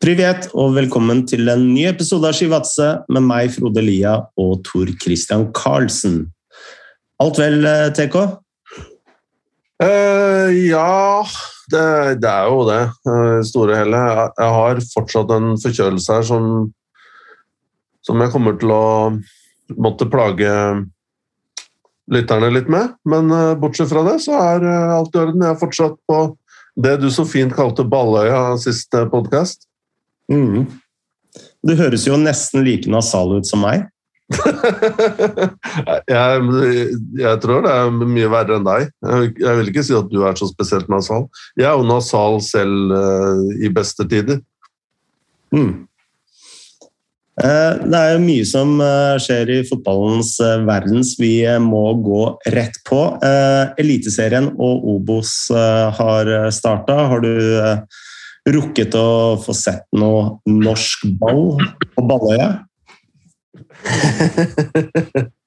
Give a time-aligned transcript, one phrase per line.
[0.00, 4.88] Privet og velkommen til en ny episode av Skivatse med meg, Frode Lia og Tor
[4.96, 6.22] Christian Karlsen.
[7.20, 8.16] Alt vel, eh, TK?
[9.84, 11.20] Uh, ja,
[11.68, 11.84] det,
[12.24, 12.80] det, er jo det.
[13.04, 14.00] Uh, store hele.
[14.40, 16.50] Jeg, har fortsatt en forkjølelse her som,
[18.00, 18.82] som jeg kommer til å
[19.76, 20.58] måtte plage
[22.08, 22.96] lytterne litt med.
[23.04, 25.44] Men uh, bortsett fra det, så er alt i orden.
[25.44, 26.22] Jeg er fortsatt på
[26.80, 29.66] det du så fint kalte Balløya siste podkast.
[30.30, 30.68] Mm.
[31.66, 33.88] Du høres jo nesten like nasal ut som meg.
[36.06, 36.42] jeg,
[37.18, 38.88] jeg, tror det er mye verre enn deg.
[39.42, 41.26] Jeg vil ikke si at du er så spesielt nasal.
[41.58, 44.40] Jeg er jo nasal selv uh, i beste tider.
[45.54, 45.86] Mm.
[47.40, 50.34] Det er jo mye som uh, skjer i fotballens
[50.68, 52.22] verdens vi må gå
[52.54, 53.00] rett på.
[53.80, 56.96] Eliteserien og Obos har starta.
[57.10, 57.32] Har du
[58.48, 61.60] rukket å få sett noe norsk ball
[61.92, 62.50] på Balløya?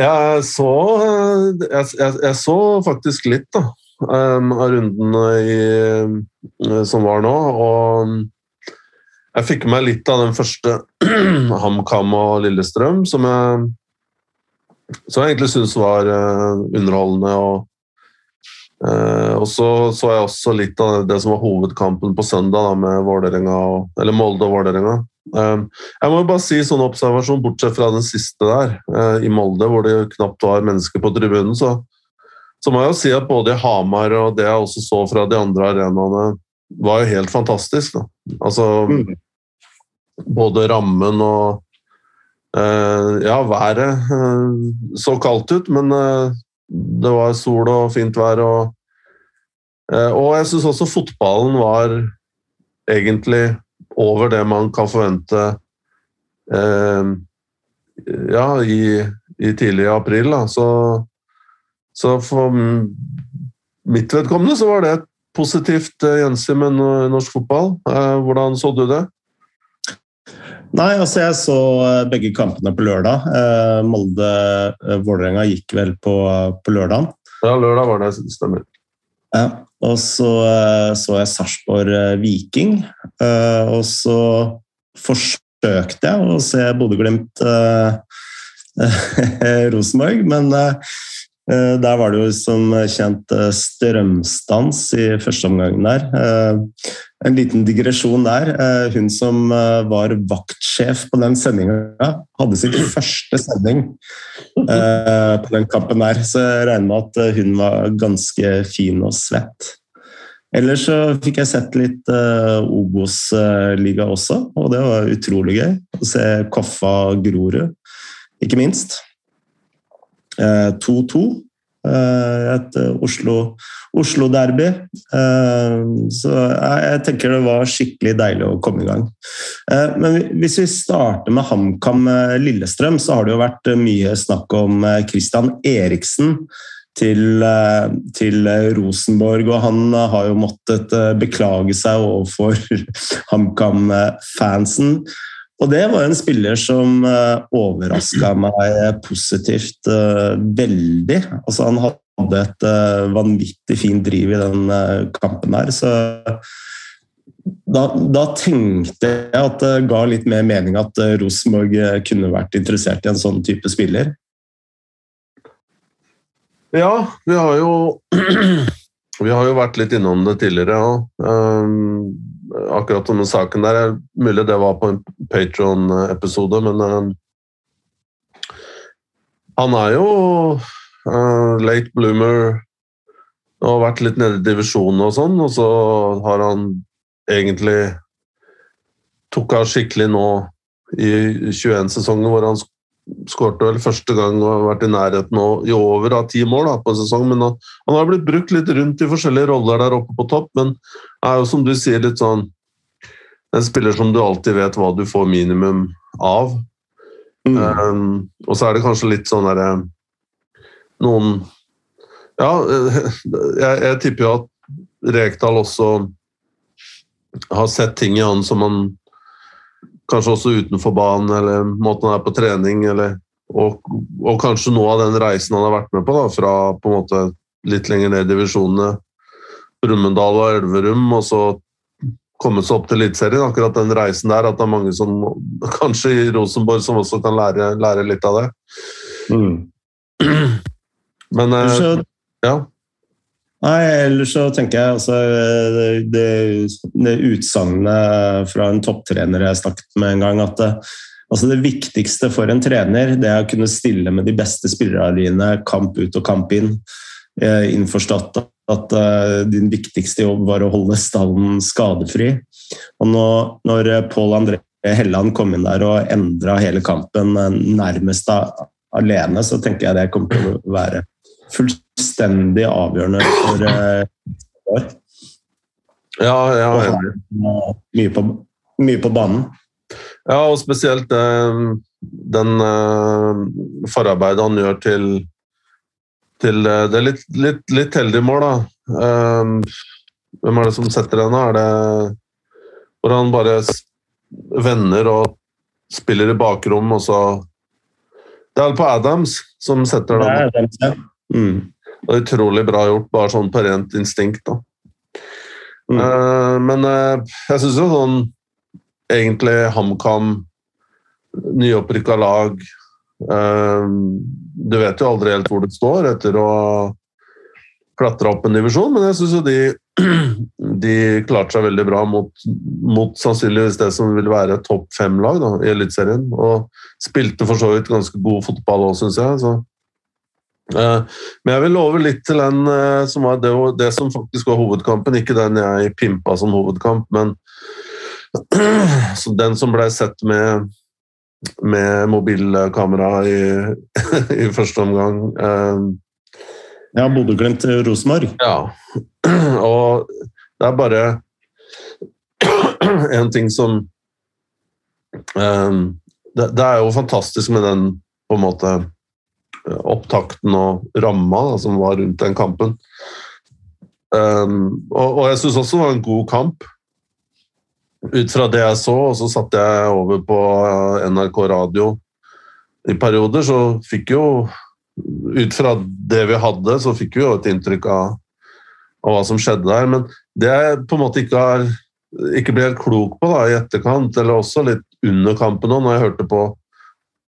[0.00, 3.62] jeg så jeg, jeg, jeg, så faktisk litt da,
[4.04, 5.58] um, av rundene i,
[6.66, 7.34] uh, som var nå.
[7.64, 8.14] Og
[9.38, 10.70] jeg fikk med meg litt av den første
[11.64, 13.70] HamKam og Lillestrøm, som jeg,
[15.06, 17.32] som jeg egentlig syns var uh, underholdende.
[17.32, 17.69] og
[18.80, 23.04] og så så jeg også litt av det som var hovedkampen på søndag, da, med
[24.00, 24.94] eller Molde og Vålerenga.
[25.36, 25.68] Uh,
[26.00, 29.68] jeg må jo bare si sånn observasjon, bortsett fra den siste der, uh, i Molde,
[29.68, 31.76] hvor det knapt var mennesker på tribunen, så,
[32.64, 35.26] så må jeg jo si at både i Hamar og det jeg også så fra
[35.30, 36.24] de andre arenaene,
[36.80, 37.98] var jo helt fantastisk.
[37.98, 38.04] Da.
[38.46, 39.10] Altså mm.
[40.36, 41.66] Både rammen og
[42.50, 44.00] Ja, været
[44.98, 45.92] så kaldt ut, men
[47.02, 48.42] det var sol og fint vær.
[48.44, 48.74] Og,
[49.92, 51.96] eh, og jeg syns også fotballen var
[52.90, 53.44] egentlig
[54.00, 55.42] over det man kan forvente
[56.54, 57.12] eh,
[58.32, 58.82] ja, i,
[59.38, 60.30] i, tidlig april.
[60.32, 60.44] Da.
[60.48, 60.66] Så,
[61.92, 62.54] så for
[63.90, 66.80] mitt vedkommende så var det et positivt eh, gjensyn med
[67.12, 67.74] norsk fotball.
[67.90, 69.04] Eh, hvordan så du det?
[70.76, 73.24] Nei, altså jeg så eh, begge kampene på lørdag.
[73.34, 76.14] Eh, Molde-Vålerenga eh, gikk vel på,
[76.62, 77.08] på lørdag.
[77.42, 78.62] Ja, lørdag var det, stemmer.
[79.34, 79.44] Ja,
[79.86, 80.28] og så
[80.98, 82.80] så jeg Sarpsborg-Viking.
[83.70, 84.16] Og så
[84.98, 87.40] forsøkte jeg å se Bodø-Glimt
[89.72, 96.04] Rosenborg, men der var det jo som kjent strømstans i første omgang der.
[97.20, 98.54] Eh, en liten digresjon der.
[98.94, 102.08] Hun som var vaktsjef på den sendinga,
[102.40, 103.82] hadde sin første sending
[104.56, 109.76] på den kampen der, så jeg regner med at hun var ganske fin og svett.
[110.56, 116.24] Ellers så fikk jeg sett litt Obos-liga også, og det var utrolig gøy å se
[116.50, 117.76] Koffa Grorud,
[118.42, 118.96] ikke minst.
[120.40, 121.22] 2-2.
[121.86, 124.66] Eh, eh, et Oslo-derby.
[124.68, 129.06] Oslo så jeg tenker det var skikkelig deilig å komme i gang.
[129.72, 132.10] Eh, men hvis vi starter med HamKam
[132.42, 136.36] Lillestrøm, så har det jo vært mye snakk om Christian Eriksen.
[137.00, 137.38] Til,
[138.18, 140.90] til, Rosenborg, og han har jo måttet
[141.22, 142.58] beklage seg overfor
[143.30, 144.98] HamKam-fansen.
[145.60, 151.18] Og det var en spiller som eh, overraska meg positivt uh, veldig.
[151.44, 154.72] Altså, han hadde et uh, vanvittig fint driv i den
[155.18, 155.92] kampen her, så
[157.70, 161.72] da, da, tenkte jeg at det ga litt mer mening at Rosenborg
[162.08, 164.12] kunne vært interessert i en sånn type spiller.
[166.76, 166.92] Ja,
[167.26, 167.72] vi har jo
[169.20, 171.24] Vi har jo vært litt innom det tidligere òg
[172.70, 173.74] akkurat denne saken der.
[173.74, 175.00] er Mulig det var på en
[175.30, 177.10] Patron-episode, men uh,
[179.60, 180.06] han er jo
[180.56, 182.60] uh, late bloomer
[183.60, 185.68] og har vært litt nede i divisjonen og sånn, og så
[186.24, 186.70] har han
[187.30, 187.92] egentlig
[189.34, 190.26] tok av skikkelig nå
[190.98, 191.10] i
[191.52, 192.58] 21-sesongen, hvor han
[193.30, 196.76] skårte vel første gang og har vært i nærheten i over av ti mål da,
[196.82, 197.26] på en sesong.
[197.30, 200.50] Men han, han, har blitt brukt litt rundt i forskjellige roller der oppe på topp,
[200.58, 200.74] men
[201.26, 202.48] er jo som du sier litt sånn
[203.56, 205.88] En spiller som du alltid vet hva du får minimum
[206.22, 206.54] av.
[207.48, 207.56] Mm.
[207.56, 209.68] Um, og så er det kanskje litt sånn derre
[211.00, 211.38] Noen
[212.36, 212.50] Ja,
[213.62, 215.86] jeg, jeg tipper jo at Rekdal også
[217.48, 218.80] har sett ting i han som han
[220.10, 223.12] Kanskje også utenfor banen, eller måten han er på trening, eller,
[223.54, 223.76] og,
[224.18, 226.96] og, kanskje noe av den reisen han har vært med på, da, fra på en
[226.96, 227.20] måte
[227.70, 228.88] litt lenger ned i divisjonene,
[229.78, 231.44] Brumunddal og Elverum, og så
[232.40, 233.44] kommet seg opp til Eliteserien.
[233.46, 235.20] Akkurat den reisen der, at det er mange som
[235.80, 238.46] kanskje i Rosenborg som også kan lære, lære litt av det.
[239.30, 239.56] Mm.
[241.38, 241.92] Men eh, Så,
[242.44, 242.54] ja.
[243.66, 245.20] nei, ellers så tenker jeg altså
[245.76, 246.26] det, det,
[247.06, 250.70] det utsagnet fra en topptrener jeg snakket med en gang, at det,
[251.30, 255.20] altså det viktigste for en trener det er å kunne stille med de beste spillerne
[255.20, 256.74] dine kamp ut og kamp inn.
[257.40, 258.42] Eh, Innforstått
[258.72, 262.32] at uh, din viktigste jobb var å holde stallen skadefri.
[263.02, 263.28] Og nå,
[263.66, 268.30] når Pål André Helland kom inn der og endra hele kampen uh, nærmest
[268.96, 271.04] alene, så tenker jeg det kommer til å være
[271.50, 274.40] fullstendig avgjørende for uh,
[274.70, 274.88] år.
[276.20, 276.98] Ja, ja, ja.
[277.96, 278.24] mye på,
[278.82, 279.46] mye på banen.
[280.28, 281.60] ja, og spesielt eh,
[282.34, 283.40] den eh,
[283.94, 285.06] forarbeidet han gjør til,
[286.42, 288.54] til eh, Det er litt, litt, litt heldig mål, da.
[288.90, 289.60] Um,
[290.40, 291.36] hvem er det som setter den?
[291.36, 291.68] Er det
[293.00, 293.60] hvor han bare
[294.62, 295.36] vender og
[295.90, 297.20] spiller i bakrom, og så
[298.54, 300.42] Det er på Adams som setter Det den.
[300.42, 300.90] er den, ja.
[301.34, 301.72] Mm.
[302.00, 304.42] Det er utrolig bra gjort, bare sånn på rent instinkt.
[304.46, 304.58] da.
[305.90, 305.98] Mm.
[305.98, 308.20] Uh, men uh, jeg syns jo sånn
[309.10, 310.44] egentlig HamKam,
[311.34, 312.60] nyopprykka lag
[313.30, 313.86] eh,
[314.60, 316.50] Du vet jo aldri helt hvor det står etter å
[318.00, 319.56] klatre opp en divisjon, men jeg syns jo de,
[320.84, 320.94] de
[321.28, 322.30] klarte seg veldig bra mot,
[322.96, 326.28] mot sannsynligvis det som ville være topp fem-lag i Eliteserien.
[326.32, 326.70] Og
[327.02, 329.42] spilte for så vidt ganske god fotball òg, syns jeg.
[329.44, 329.58] så
[330.76, 331.02] Eh,
[331.44, 334.60] Men jeg vil love litt til den eh, som var det, det som faktisk var
[334.60, 335.18] hovedkampen.
[335.18, 337.34] Ikke den jeg pimpa som hovedkamp, men
[339.42, 340.70] den som ble sett med,
[341.62, 343.40] med mobilkamera i,
[344.44, 345.20] i første omgang.
[345.40, 345.90] Eh,
[346.92, 348.28] Ja, Bodø-Glimt-Rosenborg.
[348.42, 348.70] Ja.
[349.60, 350.08] Og
[350.58, 351.02] det er bare
[353.20, 353.76] en ting som
[355.36, 355.76] eh,
[356.40, 357.84] det, er jo fantastisk med den
[358.30, 358.72] på en måte
[359.68, 362.78] opptakten og ramma som var rundt den kampen.
[364.10, 366.64] Og, og jeg syns også det var en god kamp.
[368.00, 370.38] Ut fra det jeg så, og så satte jeg over på
[371.12, 371.90] NRK radio
[372.88, 374.24] i perioder, så fikk jo
[375.00, 375.70] Ut fra
[376.10, 378.16] det vi hadde, så fikk vi jo et inntrykk av,
[379.06, 379.86] av hva som skjedde der.
[379.88, 380.02] Men
[380.36, 381.64] det jeg på en måte ikke har
[382.36, 385.94] ikke ble helt klok på da, i etterkant, eller også litt under kampen òg, når
[385.94, 386.40] jeg hørte på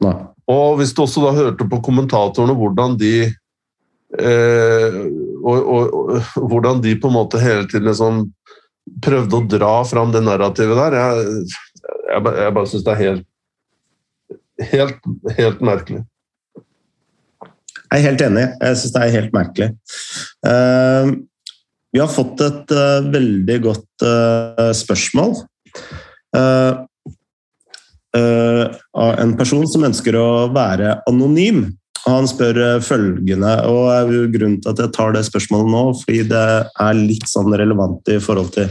[0.00, 0.16] Nei.
[0.50, 3.14] Og hvis du også da hørte på kommentatorene hvordan de
[4.18, 4.94] Eh,
[5.46, 8.24] og, og, og, hvordan de på en måte hele tiden liksom
[9.04, 10.96] prøvde å dra fram det narrativet der.
[10.98, 11.44] Jeg,
[12.10, 13.26] jeg, jeg bare syns det er helt,
[14.72, 16.04] helt, helt merkelig.
[17.90, 18.44] Jeg er helt enig.
[18.60, 19.68] Jeg syns det er helt merkelig.
[20.46, 21.10] Uh,
[21.90, 25.34] vi har fått et uh, veldig godt uh, spørsmål
[28.10, 31.64] av en person som ønsker å være anonym.
[32.04, 36.44] Han spør følgende, og grunnen til at jeg tar det spørsmålet nå, fordi det
[36.86, 38.70] er litt sånn relevant i forhold til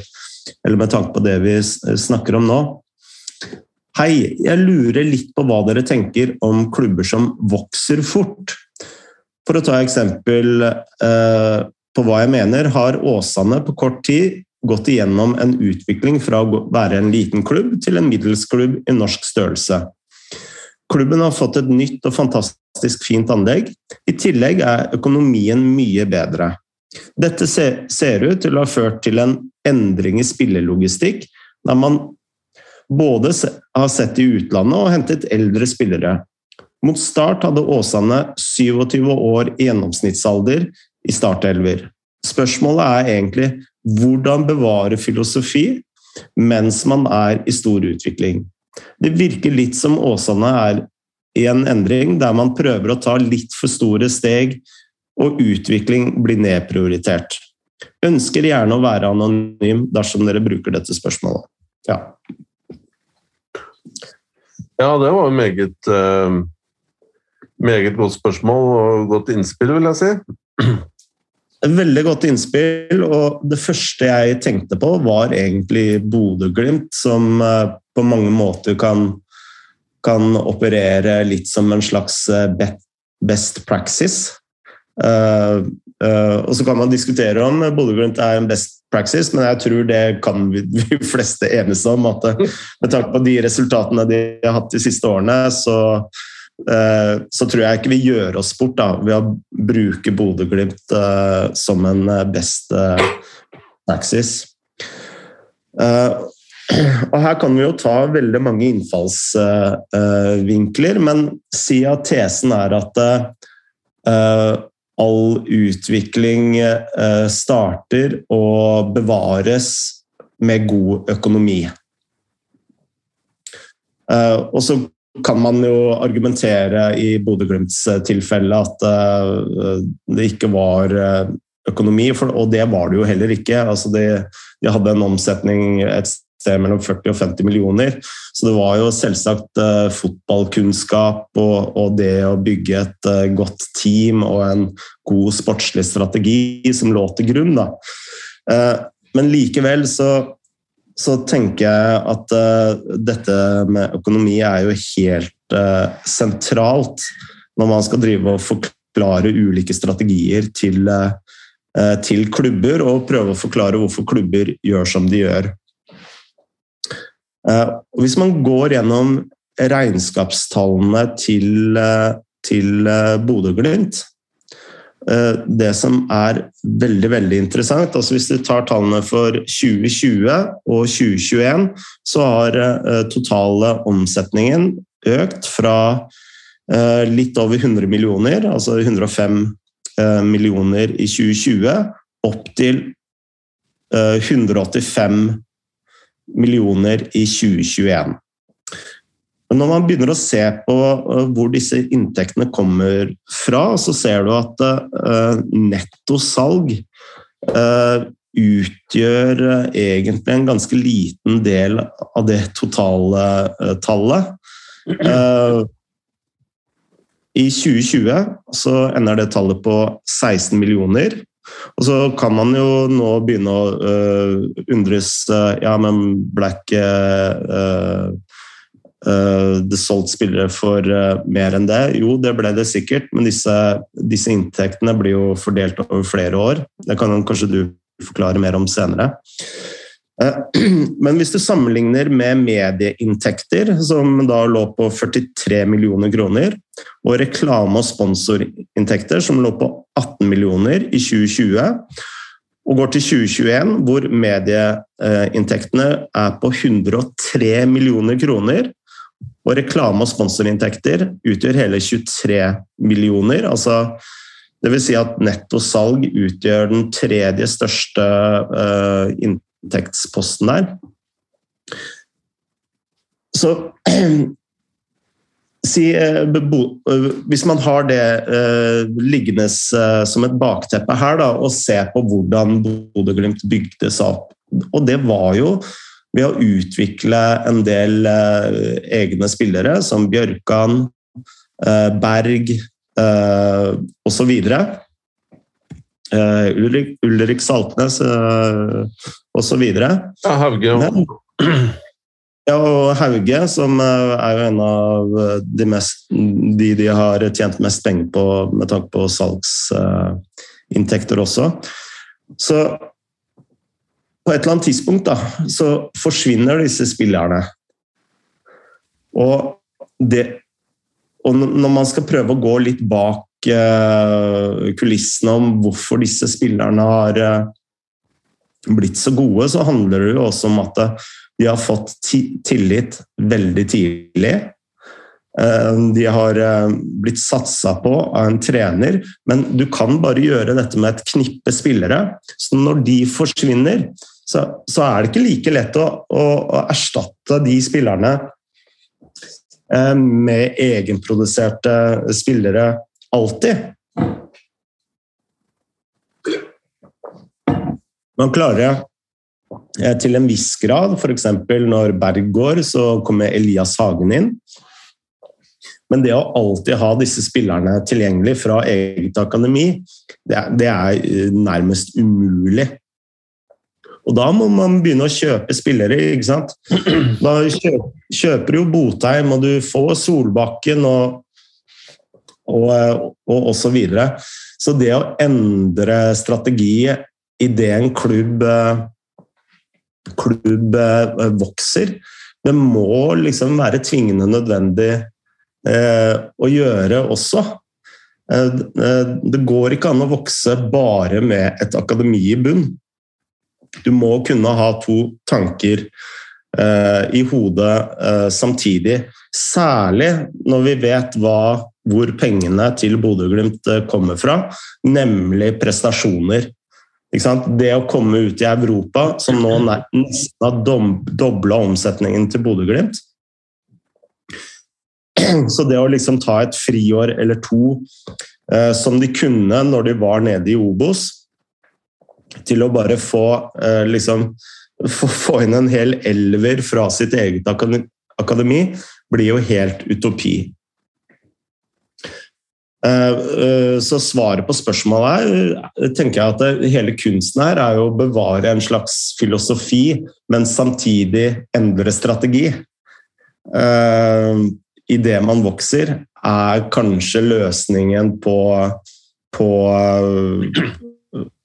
[0.65, 2.60] Eller med tanke på det vi snakker om nå.
[4.00, 8.53] Hei, jeg lurer litt på hva dere tenker om klubber som vokser fort.
[9.44, 14.88] For å ta eksempel eh, på hva jeg mener, har Åsane på kort tid gått
[14.94, 19.82] igjennom en utvikling fra å være en liten klubb til en middelsklubb i norsk størrelse.
[20.88, 23.68] Klubben har fått et nytt og fantastisk fint anlegg.
[24.08, 26.53] I tillegg er økonomien mye bedre.
[27.20, 29.36] Dette ser ut til å ha ført til en
[29.68, 31.27] endring i spillelogistikk,
[31.68, 32.00] der man
[32.89, 33.31] både
[33.77, 36.17] har sett i utlandet og hentet eldre spillere.
[36.86, 40.69] Mot start hadde Åsane 27 år i gjennomsnittsalder
[41.08, 41.89] i startelver.
[42.25, 43.50] Spørsmålet er egentlig
[44.00, 45.81] hvordan bevare filosofi
[46.39, 48.43] mens man er i stor utvikling.
[49.00, 50.81] Det virker litt som Åsane er
[51.38, 54.58] i en endring der man prøver å ta litt for store steg,
[55.19, 57.36] og utvikling blir nedprioritert.
[58.05, 61.43] Ønsker gjerne å være anonym dersom dere bruker dette spørsmålet.
[61.89, 62.00] Ja,
[64.79, 66.39] ja det var et meget, uh,
[67.59, 70.13] meget godt spørsmål og godt innspill, vil jeg si.
[71.59, 78.05] Veldig godt innspill, og det første jeg tenkte på, var egentlig Bodø-Glimt, som eh, på
[78.07, 79.09] mange måter kan,
[80.07, 82.48] kan, operere litt som en slags eh,
[83.19, 83.59] best
[85.03, 85.67] uh,
[86.48, 90.03] og så kan man diskutere om Bodø-Glimt er en best praxis, men jeg tror det
[90.25, 92.10] kan vi de fleste enes om.
[92.10, 95.79] at Med tanke på de resultatene de har hatt de siste årene, så
[96.67, 99.38] Eh, så tror jeg ikke vi gjør oss bort da, ved å
[99.69, 103.00] bruke Bodø-Glimt eh, som en eh, best eh,
[103.88, 104.46] praxis.
[105.79, 106.27] Uh,
[107.13, 112.93] og her kan vi jo ta veldig mange innfallsvinkler, men si at tesen er at
[115.00, 116.58] all utvikling
[117.32, 119.70] starter og bevares
[120.44, 121.62] med god økonomi.
[124.10, 124.75] Og så
[125.25, 129.79] kan man jo argumentere i Bodø-Glimts eh, tilfelle at uh,
[130.15, 130.96] det ikke var
[131.70, 133.62] økonomi, og det var det jo heller ikke.
[133.62, 134.06] Altså de,
[134.63, 137.97] de, hadde en omsetning et sted mellom 40 og 50 millioner,
[138.34, 144.23] så det var jo selvsagt uh, fotballkunnskap og, og, det å bygge et godt team
[144.23, 144.65] og en
[145.10, 147.56] god sportslig strategi som lå til grunn.
[147.60, 147.69] Da.
[149.17, 150.10] men likevel så
[150.99, 153.36] så tenker jeg at uh, dette
[153.71, 157.06] med økonomi er jo helt uh, sentralt
[157.60, 163.39] når man skal drive og forklare ulike strategier til, uh, til, klubber, og prøve å
[163.39, 165.52] forklare hvorfor klubber gjør som de gjør.
[167.97, 169.15] Hvis man går gjennom
[169.57, 171.79] regnskapstallene til,
[172.45, 172.89] til
[173.25, 174.03] Bodø-Glimt,
[175.07, 180.81] Eh, det som er veldig veldig interessant altså Hvis du tar tallene for 2020 og
[180.91, 181.69] 2021,
[182.03, 184.73] så har eh, totale omsetningen
[185.07, 185.77] økt fra
[186.67, 189.47] eh, litt over 100 millioner, altså 105
[190.23, 191.71] millioner i 2020,
[192.23, 192.77] opp til
[193.91, 195.17] 185
[196.36, 198.15] millioner i 2021.
[199.50, 204.28] Men når man begynner å se på øh, hvor disse inntektene kommer fra, så ser
[204.28, 206.76] du at netto nettosalg
[207.50, 209.39] øh, utgjør
[209.74, 213.24] egentlig en ganske liten del av det totale
[213.82, 214.30] tallet.
[217.39, 219.76] I 2020 så ender det tallet på
[220.10, 221.18] 16 millioner.
[221.80, 223.93] Og så kan man jo nå begynne å
[224.69, 225.13] undres
[225.63, 228.12] Ja, men ble uh,
[229.08, 231.95] Uh, det solgt spillere for uh, mer enn det?
[232.02, 233.54] Jo, det ble det sikkert, men disse,
[233.95, 236.60] disse, inntektene blir jo fordelt over flere år.
[236.84, 237.60] Det kan kanskje du
[238.04, 239.13] forklare mer om senere.
[240.19, 240.43] Uh,
[241.03, 246.58] men hvis du sammenligner med medieinntekter, som da lå på 43 millioner kroner,
[247.08, 251.77] og reklame- og sponsorinntekter, som lå på 18 millioner i 2020,
[252.69, 258.69] og går til 2021, hvor medieinntektene er på 103 millioner kroner,
[259.47, 262.41] og reklame- og sponsorinntekter utgjør hele 23
[262.84, 263.47] millioner.
[263.49, 263.95] altså
[264.60, 264.86] Dvs.
[264.89, 269.08] si at netto salg utgjør den tredje største uh,
[269.63, 270.67] inntektsposten der.
[273.38, 273.54] Så
[275.69, 278.04] si, uh, uh, Hvis man har det
[278.98, 284.34] liggende som et bakteppe her, da, og ser på hvordan Bodø-Glimt bygdes opp
[284.74, 285.60] Og det var jo
[286.17, 290.88] ved å utvikle en del egne spillere, som Bjørkan,
[292.02, 292.50] Berg
[294.10, 294.32] osv.
[296.10, 298.86] Uh, Ulrik, Ulrik Saltnes uh,
[299.38, 299.62] osv.
[299.62, 300.10] Ja,
[300.41, 300.74] Hauge.
[300.82, 301.06] Men,
[302.50, 305.06] Ja, og Hauge, som uh, er jo en av
[305.45, 308.24] de, mest, de de har tjent mest penger på
[308.56, 311.52] med tanke på salgsinntekter også.
[312.41, 312.58] Så
[314.26, 315.15] på et eller annet tidspunkt da,
[315.50, 317.43] så forsvinner disse spillerne.
[319.17, 319.58] Og,
[319.98, 320.41] det,
[321.26, 323.29] og når man skal prøve å gå litt bak uh,
[324.80, 327.47] kulissene om hvorfor disse spillerne har uh,
[328.75, 330.80] blitt så gode, så handler det jo også om at
[331.39, 331.93] de har fått
[332.43, 334.34] tillit veldig tidlig.
[335.39, 336.36] Eh, de har
[336.99, 338.99] blitt satsa på av en trener,
[339.32, 342.02] men du kan bare gjøre dette med et knippe spillere.
[342.36, 347.39] Så når de forsvinner, så, så er det ikke like lett å, å, å erstatte
[347.47, 348.17] de spillerne
[349.73, 352.71] Eh, med egenproduserte spillere
[353.15, 353.56] alltid.
[358.19, 358.82] Man klarer
[359.80, 361.28] eh, til en viss grad, f.eks.
[361.48, 364.34] når Berg går, så kommer Elias Hagen inn.
[365.89, 369.80] Men det å alltid ha disse spillerne tilgjengelig fra eget akademi,
[370.28, 372.67] det er, eh, nærmest umulig.
[374.10, 375.98] Og da må man begynne å kjøpe spillere.
[376.13, 376.54] ikke sant?
[377.22, 381.19] Da kjøper du jo Botheim, og du får Solbakken og,
[382.49, 384.12] og, og, og så videre.
[384.59, 386.89] Så det å endre strategi
[387.39, 388.43] idet en klubb,
[390.19, 390.75] klubb
[391.39, 391.95] vokser,
[392.43, 394.91] det må liksom være tvingende nødvendig
[395.67, 397.43] eh, å gjøre også.
[398.31, 398.59] Eh,
[399.23, 402.65] det går ikke an å vokse bare med et akademi i bunn.
[403.85, 405.85] Du må kunne ha to tanker
[406.57, 409.01] eh, i hodet eh, samtidig.
[409.35, 410.12] Særlig
[410.47, 411.41] når vi vet hva,
[411.88, 414.42] hvor pengene til Bodø-Glimt eh, kommer fra,
[414.88, 416.50] nemlig prestasjoner.
[417.10, 423.00] Det å komme ut i Europa, som nå nesten har dobla omsetningen til Bodø-Glimt
[425.54, 427.80] Så det å liksom ta et friår eller to,
[428.54, 431.08] eh, som de kunne når de var nede i Obos,
[432.46, 434.30] til å bare få, eh, liksom,
[434.86, 438.62] få inn en hel elver fra sitt eget akademi,
[439.12, 440.54] blir jo helt utopi.
[442.86, 443.10] Eh,
[443.44, 447.96] eh, så svaret på spørsmålet er tenker jeg at hele kunsten her er jo å
[448.00, 450.00] bevare en slags filosofi,
[450.32, 452.48] men samtidig endre strategi.
[454.89, 458.38] Idet man vokser, er kanskje løsningen på,
[459.34, 459.50] på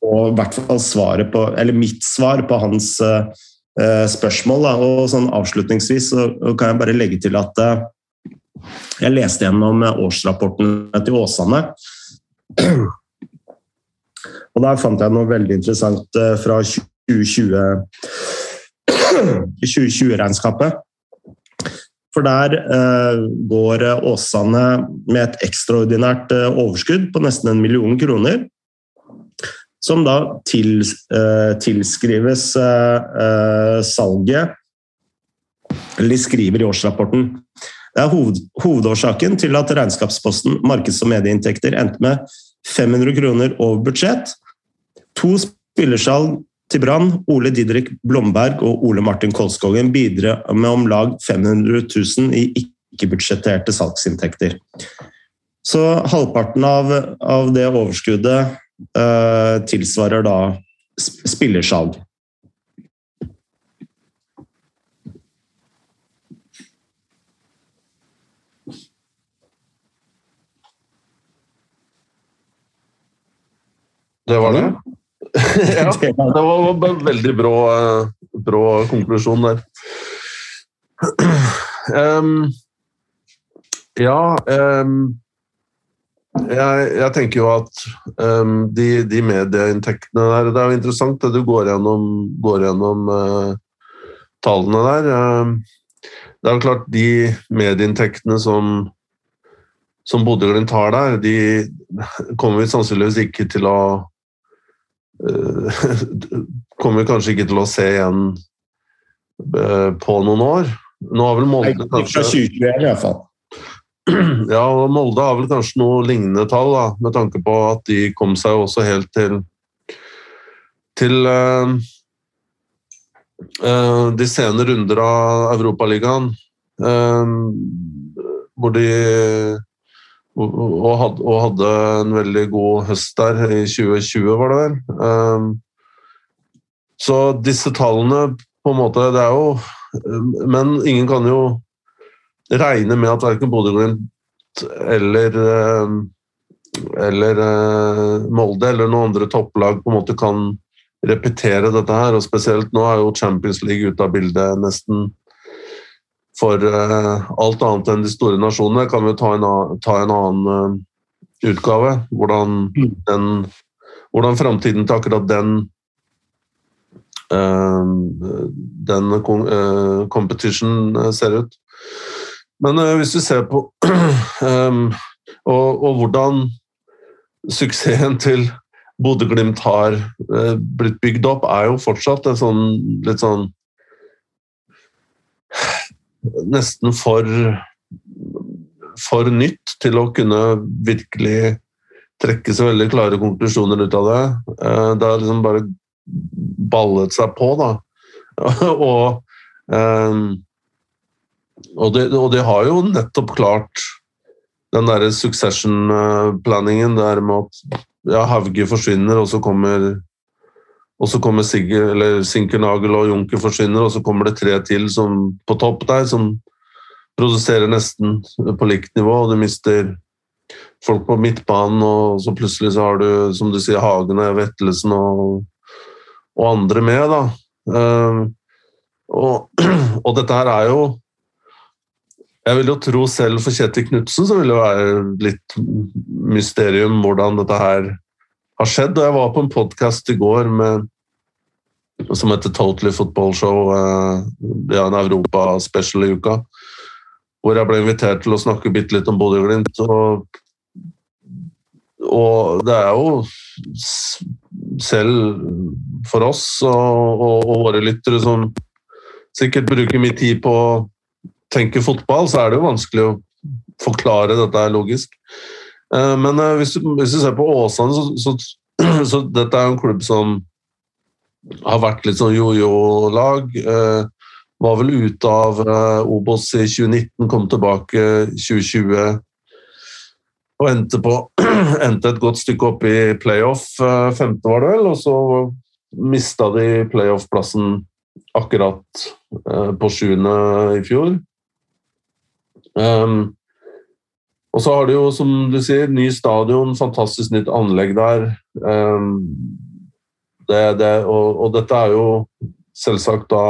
[0.04, 2.90] og i hvert fall svaret på, eller mitt svar på hans
[4.12, 4.68] spørsmål.
[4.84, 7.62] Og sånn Avslutningsvis så kan jeg bare legge til at
[9.00, 11.60] jeg leste gjennom årsrapporten til Åsane.
[14.54, 17.84] Og der fant jeg noe veldig interessant uh, fra 2020
[19.64, 20.80] 2020-regnskapet.
[22.14, 22.54] For der
[23.50, 24.66] går Åsane
[25.10, 28.44] med et ekstraordinært overskudd på nesten en million kroner
[29.84, 30.80] som da til,
[31.12, 34.54] eh, tilskrives eh, salget
[35.98, 37.28] Eller de skriver i årsrapporten.
[37.94, 42.34] Det er hoved, hovedårsaken til at regnskapsposten markeds- og medieinntekter endte med
[42.66, 44.34] 500 kroner over budsjett.
[45.20, 46.40] To spillersalg
[46.72, 52.34] til Brann, Ole Didrik Blomberg og Ole Martin Kolskogen bidrar med om lag 500 000
[52.34, 54.56] i ikke-budsjetterte salgsinntekter.
[55.64, 58.56] Så halvparten av, av det overskuddet
[58.98, 60.38] eh, tilsvarer da
[60.98, 61.96] spillersalg.
[74.26, 74.66] Det var det?
[75.76, 77.56] ja, det var en veldig brå,
[78.46, 79.64] brå konklusjon der.
[81.84, 82.46] Um,
[84.00, 84.94] ja um,
[86.48, 87.82] jeg, jeg, tenker jo at
[88.16, 92.08] um, de, de, medieinntektene der Det er jo interessant det du går gjennom,
[92.42, 93.52] går gjennom uh,
[94.42, 95.10] tallene der.
[95.12, 96.08] Uh,
[96.42, 97.06] det er jo klart de
[97.54, 98.72] medieinntektene som,
[100.08, 101.36] som Bodø-Glimt har der, de
[102.40, 103.78] kommer vi sannsynligvis ikke til å
[106.80, 110.72] Kommer vi kanskje ikke til å se igjen uh, på noen år.
[111.04, 113.22] Nå har vel Molde kanskje Fra 2021 i hvert fall.
[114.54, 118.10] Ja, og Molde har vel kanskje noe lignende tall, da, med tanke på at de
[118.16, 119.40] kom seg også helt til
[120.94, 121.72] til uh,
[123.64, 126.28] uh, de sene runder av Europaligaen.
[126.78, 127.26] Uh,
[128.54, 128.86] hvor de
[130.34, 131.68] og hadde, og hadde,
[132.02, 135.52] en veldig god høst der i 2020, var det vel.
[136.98, 139.58] så disse tallene på en måte Det er jo
[140.48, 141.60] Men ingen kan jo
[142.50, 145.34] regne med at verken Bodø-Glimt eller
[146.98, 147.40] eller
[148.34, 150.56] Molde eller noen andre topplag på en måte kan
[151.06, 152.16] repetere dette her.
[152.16, 155.12] og Spesielt nå er jo Champions League ute av bildet nesten
[156.38, 158.88] for alt annet enn de store nasjonene.
[158.90, 159.46] Kan vi ta en,
[159.84, 160.80] ta en annen
[161.44, 161.98] utgave.
[162.10, 162.90] Hvordan, mm.
[163.08, 163.28] den,
[164.12, 165.54] hvordan framtiden til akkurat den
[167.32, 167.84] uh,
[168.90, 169.14] den
[170.08, 171.54] competition eh, ser ut.
[172.60, 173.66] Men hvis vi ser på
[174.42, 174.92] um,
[175.54, 176.44] og, og, hvordan
[177.50, 178.46] suksessen til
[179.02, 179.96] Bodø-Glimt har
[180.78, 182.62] blitt bygd opp, er jo fortsatt en sånn
[183.04, 183.48] litt sånn
[186.24, 187.28] Nesten for
[189.00, 190.40] for nytt til å kunne
[190.86, 191.56] virkelig
[192.22, 194.22] trekke så veldig klare konklusjoner ut av det.
[194.54, 195.64] Eh, det har liksom bare
[196.74, 197.70] ballet seg på, da.
[198.70, 199.20] og,
[199.70, 200.22] um,
[201.74, 203.84] og, det, og de har jo nettopp klart
[204.74, 209.92] den derre succession-planningen der med at ja, Hauge forsvinner, og så kommer
[211.04, 214.86] og så kommer Sigge, eller Sinkernagel og Junker forsvinner, og så kommer det tre til
[214.92, 216.30] som, på topp der, som
[217.18, 219.92] produserer nesten på likt nivå, og du mister
[220.84, 225.44] folk på midtbanen, og så plutselig så har du, som du sier, Hagene, Vettelsen og,
[226.40, 227.22] og andre med, da.
[227.64, 228.24] Uh,
[229.14, 229.64] og,
[230.04, 230.80] og, dette her er jo
[232.44, 234.88] Jeg vil jo tro selv for Kjetil Knutsen så vil det være
[235.24, 235.54] litt
[236.34, 237.86] mysterium hvordan dette her
[238.60, 238.98] har skjedd.
[238.98, 240.84] Og jeg var på en podkast i går med,
[242.12, 243.70] som heter Totally Football Show.
[243.72, 244.24] Uh,
[244.72, 246.40] ja, en Europa-special i uka
[247.44, 249.76] hvor jeg ble invitert til å snakke bitte litt om Bodø-Glimt.
[249.84, 250.38] Og,
[252.08, 253.20] og, det er jo
[254.80, 255.42] selv
[256.08, 258.48] for oss og, og, og, våre lyttere som
[259.36, 260.72] sikkert bruker mye tid på å
[261.52, 263.14] tenke fotball, så er det jo vanskelig å
[263.82, 265.12] forklare dette logisk.
[265.94, 268.34] Eh, men eh, hvis du, hvis du ser på Åsane, så, så,
[269.10, 270.38] så, dette er en klubb som
[271.64, 273.50] har vært litt sånn jojo-lag.
[273.60, 274.02] Eh,
[274.64, 279.18] var vel ute av uh, Obos i 2019, kom tilbake 2020
[280.62, 281.16] og endte, på,
[281.86, 285.16] endte et godt stykke opp i playoff, uh, femte var det vel, og så
[286.14, 287.82] mista de playoff-plassen
[288.38, 289.04] akkurat
[289.78, 290.34] på sjuende
[290.78, 291.16] i fjor.
[292.78, 293.34] Um,
[294.54, 298.28] og så har de jo, som du sier, ny stadion, fantastisk nytt anlegg der.
[298.62, 299.18] Um,
[300.48, 302.06] det, det, og, og, dette er jo
[302.74, 303.44] selvsagt da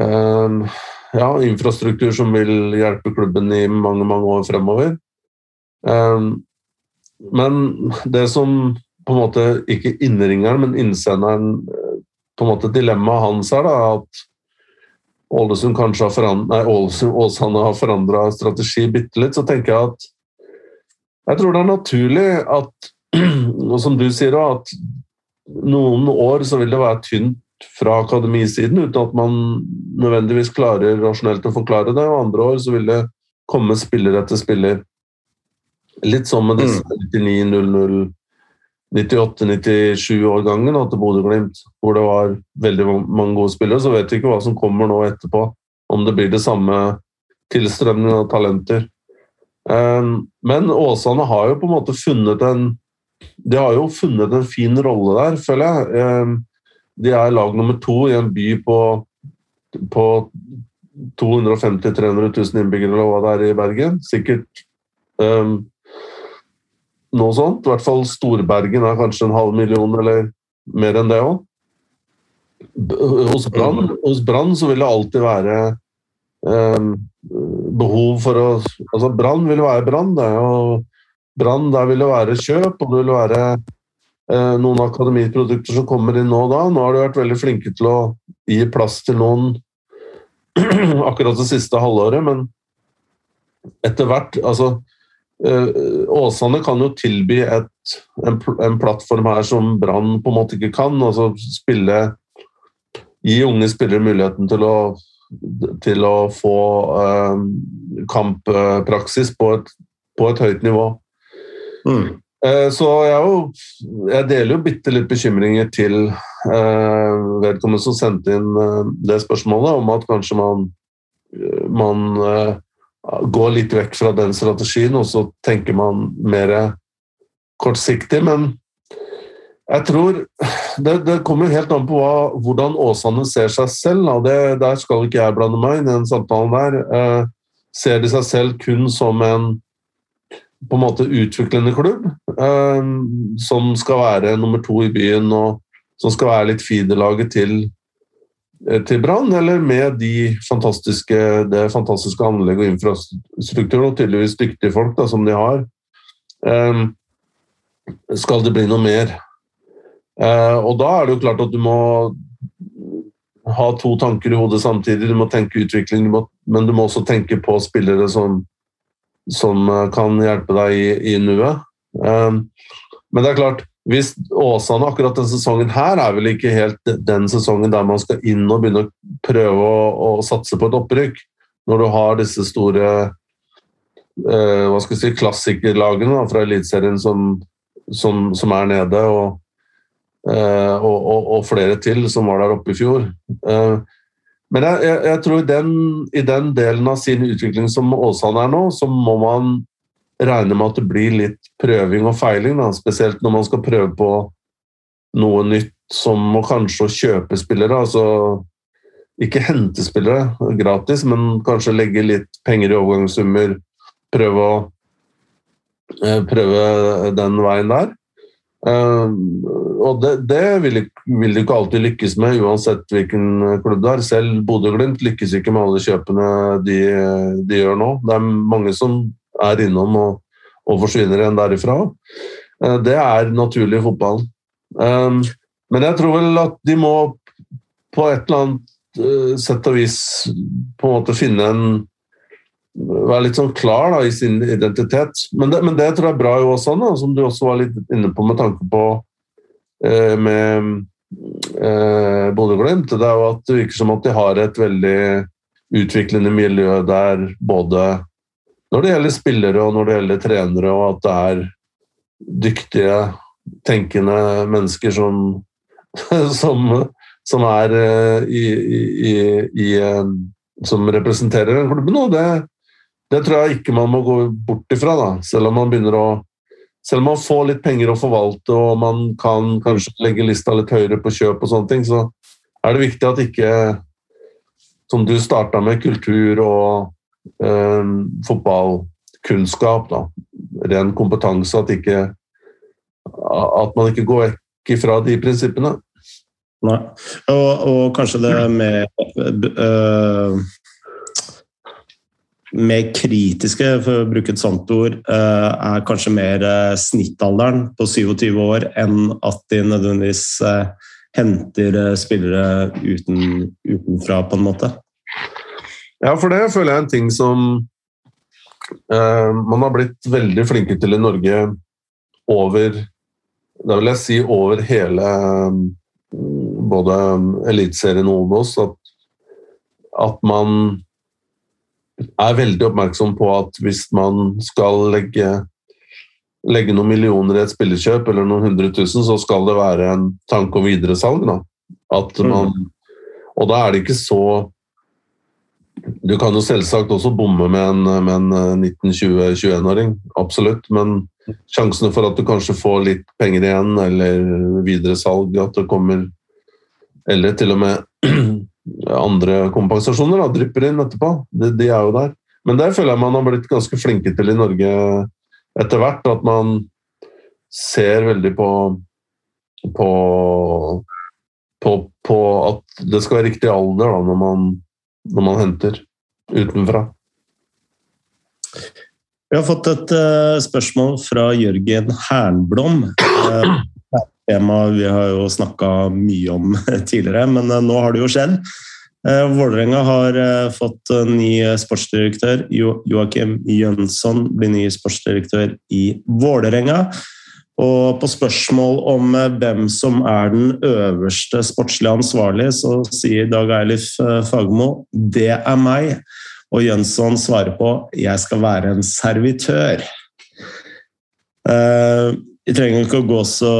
[0.00, 0.62] um,
[1.14, 4.94] ja, infrastruktur som vil hjelpe klubben i mange, mange år fremover.
[5.86, 6.40] Um,
[7.32, 7.60] men
[8.04, 11.54] det som på en måte ikke innringeren, men innsenderen
[12.36, 14.26] på en måte Dilemmaet hans er da at
[15.30, 20.08] Ålesund kanskje har Ålesund, Åsane har forandra strategi bitte litt, så tenker jeg at
[21.30, 22.90] jeg tror det er naturlig at,
[23.70, 24.70] og som du sier, at
[25.66, 27.38] noen år så vil det være tynt
[27.76, 29.34] fra akademisiden, uten at man
[30.00, 32.06] nødvendigvis klarer rasjonelt å forklare det.
[32.06, 33.02] Og andre år så vil det
[33.50, 34.80] komme spiller etter spiller.
[36.06, 36.80] Litt som med disse
[37.12, 38.06] 99, 00,
[38.96, 43.82] 98-97-årgangen til Bodø-Glimt, hvor det var veldig mange gode spillere.
[43.82, 45.44] Så vet vi ikke hva som kommer nå etterpå,
[45.92, 46.78] om det blir det samme
[47.52, 48.88] tilstrømning av talenter.
[49.70, 52.64] Ehm, men Åsane har jo på en måte funnet en
[53.20, 56.00] De har jo funnet en fin rolle der, føler jeg.
[56.00, 56.38] Ehm,
[57.00, 58.78] de er lag nummer to i en by på,
[59.92, 60.06] på
[61.20, 64.00] 250 000-300 000 innbyggere eller hva det er i Bergen.
[64.04, 64.64] Sikkert
[65.20, 65.60] um,
[67.16, 67.64] noe sånt.
[67.64, 70.28] I hvert fall Storbergen er kanskje en halv million eller
[70.70, 71.40] mer enn det òg.
[73.30, 74.58] Hos Brann mm.
[74.58, 75.56] så vil det alltid være
[76.44, 76.92] um,
[77.80, 80.12] behov for å altså Brann vil være Brann.
[81.40, 83.44] Brann der vil det være kjøp, og det vil være
[84.30, 86.62] Eh, noen akademiprodukter som kommer inn nå og da.
[86.70, 87.96] Nå har de vært veldig flinke til å
[88.46, 89.56] gi plass til noen
[91.08, 92.46] akkurat det siste halvåret, men
[93.86, 94.70] etter hvert Altså,
[95.42, 95.72] eh,
[96.14, 100.72] Åsane kan jo tilby et, en, en, plattform her som Brann på en måte ikke
[100.78, 101.02] kan.
[101.02, 102.00] altså spille
[103.26, 104.76] Gi unge spillere muligheten til å,
[105.84, 106.58] til å få
[107.02, 107.42] eh,
[108.08, 109.56] kamppraksis på
[110.18, 110.84] på et høyt nivå.
[111.86, 112.20] Mm.
[112.46, 113.40] Eh, så jeg, jo,
[114.08, 119.76] jeg, deler jo bitte litt bekymringer til eh, vedkommende som sendte inn eh, det spørsmålet,
[119.76, 120.64] om at kanskje man,
[121.68, 122.54] man eh,
[123.36, 126.74] går litt vekk fra den strategien, og så tenker man mer
[127.60, 128.24] kortsiktig.
[128.24, 128.54] Men
[129.70, 130.26] Jeg tror
[130.80, 134.22] Det, det kommer helt an på hva, hvordan Åsane ser seg selv.
[134.24, 136.78] det, Der skal ikke jeg blande meg inn i den samtalen der.
[136.96, 137.26] Eh,
[137.76, 139.60] ser de seg selv kun som en
[140.68, 142.06] på en måte utviklende klubb,
[142.38, 142.84] eh,
[143.48, 145.60] som skal være nummer to i byen og
[146.00, 147.54] som skal være litt feederlaget til,
[148.68, 154.72] eh, til Brann, eller med de fantastiske, det fantastiske anlegget og infrastrukturen, og tydeligvis dyktige
[154.72, 155.64] folk da, som de har.
[156.46, 156.86] Eh,
[158.14, 159.18] skal det bli noe mer?
[160.20, 162.12] Og da er det jo klart at du må
[163.50, 165.08] ha to tanker i hodet samtidig.
[165.08, 166.10] Du må tenke utvikling,
[166.46, 168.42] men du må også tenke på spillere som,
[169.32, 171.66] som eh, kan hjelpe deg i, i nuet.
[171.98, 172.46] Um,
[173.10, 177.26] men det er klart, hvis Åsane akkurat denne sesongen her er vel ikke helt den
[177.32, 178.90] sesongen der man skal inn og begynne å
[179.26, 179.80] prøve å,
[180.20, 181.22] å satse på et opprykk,
[181.70, 187.32] når du har disse store uh, hva skal si, klassikerlagene da, fra Eliteserien som,
[187.90, 189.06] som, som, er nede.
[189.06, 189.40] og
[190.28, 193.06] Eh, og, og, og, flere til som var der oppe i fjor.
[193.48, 193.76] Eh,
[194.50, 195.72] men jeg, jeg, jeg tror den,
[196.10, 199.52] i den delen av sin utvikling som Åsane er nå, så må man
[200.20, 202.58] regne med at det blir litt prøving og feiling.
[202.58, 202.70] Da.
[202.74, 204.10] Spesielt når man skal prøve på
[205.20, 207.82] noe nytt som å kanskje kjøpe spillere.
[207.84, 208.04] altså
[209.22, 213.56] Ikke hente spillere gratis, men kanskje legge litt penger i overgangssummer.
[214.10, 214.60] Prøve, å,
[216.02, 217.94] eh, prøve den veien der.
[218.60, 219.08] Uh,
[219.80, 224.02] og det, det vil, vil, du ikke alltid lykkes med, uansett hvilken klubb det er.
[224.04, 226.26] Selv Bodø-Glimt lykkes ikke med alle kjøpene
[226.66, 226.80] de,
[227.48, 227.90] de, gjør nå.
[228.04, 229.00] Det er mange som
[229.40, 230.20] er innom og,
[230.68, 231.78] og forsvinner igjen derifra.
[232.60, 234.28] Uh, det er naturlig i fotballen.
[234.76, 235.22] Um,
[235.70, 236.94] men jeg tror vel at de må
[237.94, 239.96] på et eller annet uh, sett og vis
[240.78, 241.64] på en måte finne en
[242.78, 245.26] være litt sånn klar da, i sin identitet.
[245.36, 247.94] Men det, men det, tror jeg er bra i da, som du også var litt
[247.94, 248.84] inne på med tanke på
[249.86, 250.84] eh, med
[251.58, 252.92] eh, Bodø-Glimt.
[252.94, 255.00] Det er jo at det virker som at de har et veldig
[255.80, 257.88] utviklende miljø der både
[258.70, 261.42] når det gjelder spillere og når det gjelder trenere, og at det er
[262.46, 262.98] dyktige,
[263.66, 264.14] tenkende
[264.52, 265.16] mennesker som,
[266.40, 266.68] som,
[267.26, 267.74] som er
[268.28, 269.14] i, i, i,
[269.58, 270.12] i, eh,
[270.70, 271.98] som representerer klubben.
[271.98, 272.26] Og det,
[273.10, 275.08] det tror jeg ikke man må gå bort ifra, da.
[275.26, 276.08] selv om man begynner å
[276.86, 280.70] selv om man får litt penger å forvalte og man kan kanskje legge lista litt
[280.72, 282.06] høyere på kjøp, og sånne ting, så
[282.64, 283.50] er det viktig at ikke,
[284.90, 287.92] som du starta med, kultur og eh,
[288.26, 290.02] fotballkunnskap, da,
[290.72, 292.06] ren kompetanse, at, ikke,
[293.20, 295.76] at man ikke går vekk ifra de prinsippene.
[296.64, 296.80] Nei.
[297.32, 298.88] Og, og kanskje det med
[299.56, 300.40] øh,
[302.56, 307.86] mer kritiske, for å bruke et sånt ord, eh, er kanskje mer eh, snittalderen på
[307.86, 310.70] 27 år enn at de nødvendigvis eh,
[311.16, 314.72] henter spillere uten, utenfra, på en måte.
[316.00, 317.48] Ja, for det føler jeg er en ting som
[318.92, 321.42] eh, man har blitt veldig flinke til i Norge
[322.30, 322.76] over
[323.60, 325.08] Da vil jeg si over hele
[326.70, 326.94] både
[327.50, 328.72] Eliteserien og Obos, at,
[330.00, 330.80] at man
[332.00, 335.32] er veldig oppmerksom på at hvis man skal legge,
[336.48, 340.06] legge noen millioner i et spillekjøp, eller noen hundre tusen, så skal det være en
[340.30, 341.26] tanke om videresalg.
[341.28, 341.40] Da.
[341.96, 342.30] At mm.
[342.30, 342.56] man,
[343.36, 344.22] og da er det ikke så
[346.04, 351.06] Du kan jo selvsagt også bomme med en, med en 19-20-21-åring, absolutt, men
[351.48, 354.26] sjansene for at du kanskje får litt penger igjen, eller
[354.66, 356.04] videresalg, at det kommer
[357.10, 357.80] Eller til og med
[358.92, 361.12] andre kompensasjoner da, drypper inn etterpå.
[361.30, 362.12] De, de, er jo der.
[362.48, 364.70] Men det føler jeg man har blitt ganske flinke til i Norge
[365.60, 366.06] etter hvert.
[366.08, 366.56] At man
[367.50, 368.50] ser veldig på,
[369.76, 369.90] på,
[371.64, 371.74] på,
[372.06, 374.48] på at det skal være riktig alder da, når, man,
[375.16, 375.82] når man henter
[376.30, 376.86] utenfra.
[379.30, 382.80] Vi har fått et uh, spørsmål fra Jørgen Hernblom.
[382.98, 383.60] Uh,
[384.30, 386.56] tema vi har jo snakka mye om
[386.90, 388.36] tidligere, men eh, nå har det jo skjedd.
[389.08, 392.46] Eh, Vålerenga har eh, fått ny sportsdirektør.
[392.50, 396.84] Joakim Jønsson blir ny sportsdirektør i Vålerenga.
[397.60, 403.90] Og på spørsmål om hvem som er den øverste sportslige ansvarlige, så sier Dag Eilif
[404.30, 405.90] Fagermo det er meg.
[406.56, 409.84] Og Jønsson svarer på jeg skal være en servitør.
[412.50, 413.54] Vi trenger ikke å gå så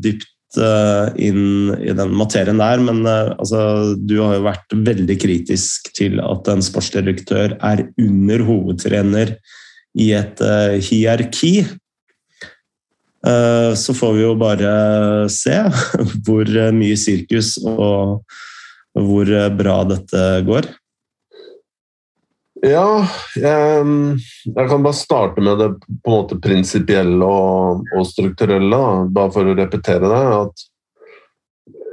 [0.00, 5.16] dypt uh, inn i den materien der, men uh, altså, du har jo vært veldig
[5.20, 9.34] kritisk til at en sportsdirektør er under hovedtrener
[10.00, 11.66] i et uh, hierarki.
[13.20, 14.70] Eh, så får vi jo bare
[15.28, 15.58] se
[16.24, 18.22] hvor mye sirkus og
[18.96, 19.28] hvor
[19.58, 20.70] bra dette går.
[22.60, 23.06] Ja,
[23.40, 23.84] jeg,
[24.44, 28.80] jeg, kan bare starte med det på en måte prinsipielle og, og, strukturelle,
[29.14, 30.20] bare for å repetere det.
[30.42, 30.66] at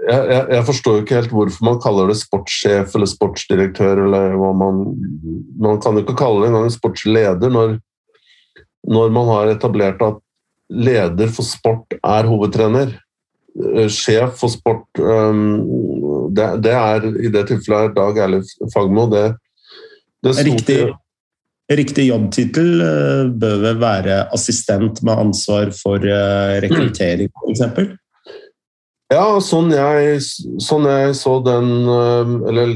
[0.08, 4.04] jeg, jeg, jeg, forstår ikke helt hvorfor man kaller det sportssjef eller sportsdirektør.
[4.08, 4.84] eller hva Man
[5.60, 7.80] man kan jo ikke kalle det engang sportsleder når,
[8.88, 10.22] når man har etablert at
[10.68, 12.92] leder for sport er hovedtrener.
[13.58, 15.64] Eh, sjef for sport um,
[16.36, 19.08] det, det, er i det tilfellet Dag Erlef Fagmo.
[19.12, 19.30] Det
[20.48, 20.80] riktig,
[21.74, 27.96] riktig jobbtittel eh, bør vel være assistent med ansvar for eh, rekruttering, f.eks.?
[29.14, 30.18] Ja, sånn jeg,
[30.60, 32.74] sånn jeg, så den Eller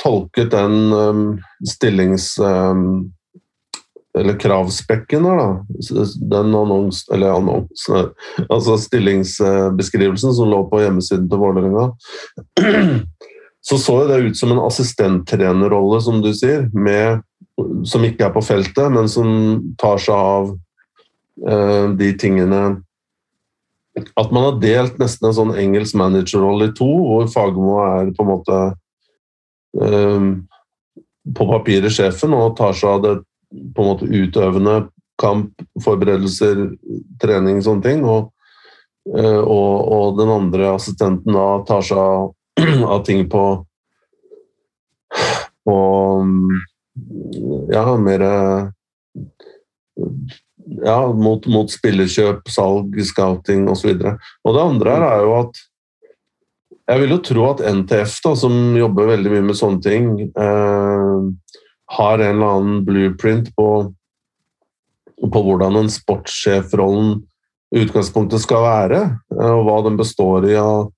[0.00, 1.34] tolket den
[1.68, 2.30] stillings
[4.18, 5.48] eller kravspekken her, da.
[6.30, 8.12] Den annons, eller annonsen
[8.48, 11.88] Altså stillingsbeskrivelsen som lå på hjemmesiden til Vålerenga.
[13.64, 17.22] Så så det ut som en assistenttrenerrolle, som du sier, med,
[17.88, 19.28] som ikke er på feltet, men som
[19.80, 20.50] tar seg av
[21.48, 22.64] eh, de tingene
[24.18, 28.24] At man har delt nesten en sånn engelsk managerrolle i to, hvor Fagermo er på
[28.24, 28.56] en måte
[29.80, 30.26] eh,
[31.38, 33.14] på papiret sjefen og tar seg av det
[33.54, 34.80] på en måte utøvende
[35.22, 36.66] kamp, forberedelser,
[37.22, 38.02] trening, sånne ting.
[38.02, 38.32] Og,
[39.14, 42.32] eh, og, og den andre assistenten da tar seg av,
[42.94, 43.44] av ting på
[45.64, 45.76] på
[47.72, 48.22] ja, mer
[50.84, 53.94] ja, mot, mot spillekjøp, salg, scouting osv.
[53.94, 55.62] Og, og det andre her er jo at
[56.84, 61.20] jeg vil jo tro at NTF, da, som jobber veldig mye med sånne ting, eh,
[61.96, 63.68] har en eller annen blueprint på,
[65.24, 67.22] på hvordan en sportssjefrollen
[67.74, 69.00] i utgangspunktet skal være,
[69.32, 70.90] eh, og hva den består i av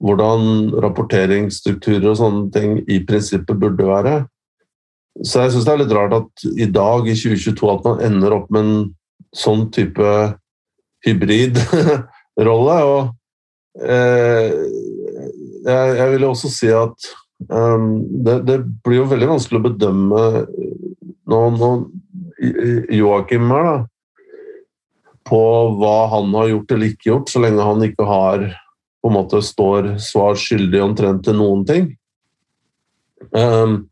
[0.00, 4.14] hvordan rapporteringsstrukturer og sånne ting i prinsippet burde være.
[5.26, 8.36] Så jeg syns det er litt rart at i dag, i 2022, at man ender
[8.38, 8.84] opp med en
[9.36, 10.12] sånn type
[11.04, 12.78] hybridrolle.
[12.94, 14.54] og eh,
[15.66, 17.12] jeg, jeg vil også si at
[17.48, 20.24] Um, det, det, blir jo veldig vanskelig å bedømme
[21.32, 21.70] nå, nå
[22.92, 23.76] Joakim her, da,
[25.24, 25.40] på
[25.80, 28.44] hva han har gjort eller ikke gjort, så lenge han ikke har
[29.00, 31.88] på en måte står svar skyldig omtrent til noen ting.
[33.32, 33.90] Um,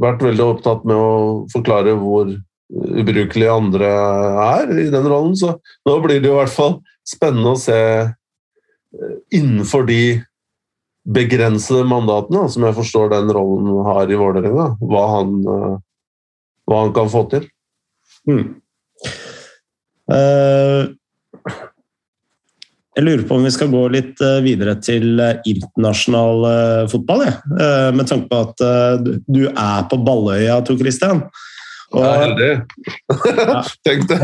[0.00, 2.28] vært veldig opptatt med å forklare hvor
[2.68, 5.36] ubrukelige andre er i den rollen.
[5.36, 5.54] Så
[5.88, 6.78] nå blir det jo i hvert fall
[7.08, 7.80] spennende å se
[9.34, 10.22] innenfor de
[11.08, 15.76] begrensede mandatene, som jeg forstår den rollen har i Vålerenga, hva, eh,
[16.68, 17.48] hva, han kan få til.
[18.28, 18.46] Mm.
[20.08, 20.88] Uh,
[22.96, 26.46] jeg lurer på om vi skal gå litt videre til internasjonal
[26.92, 28.56] fotball, uh, med tanke på at
[29.28, 31.22] du er på Balløya, Tor Christian.
[31.92, 32.52] Og, jeg er heldig.
[33.86, 34.18] Tenk det.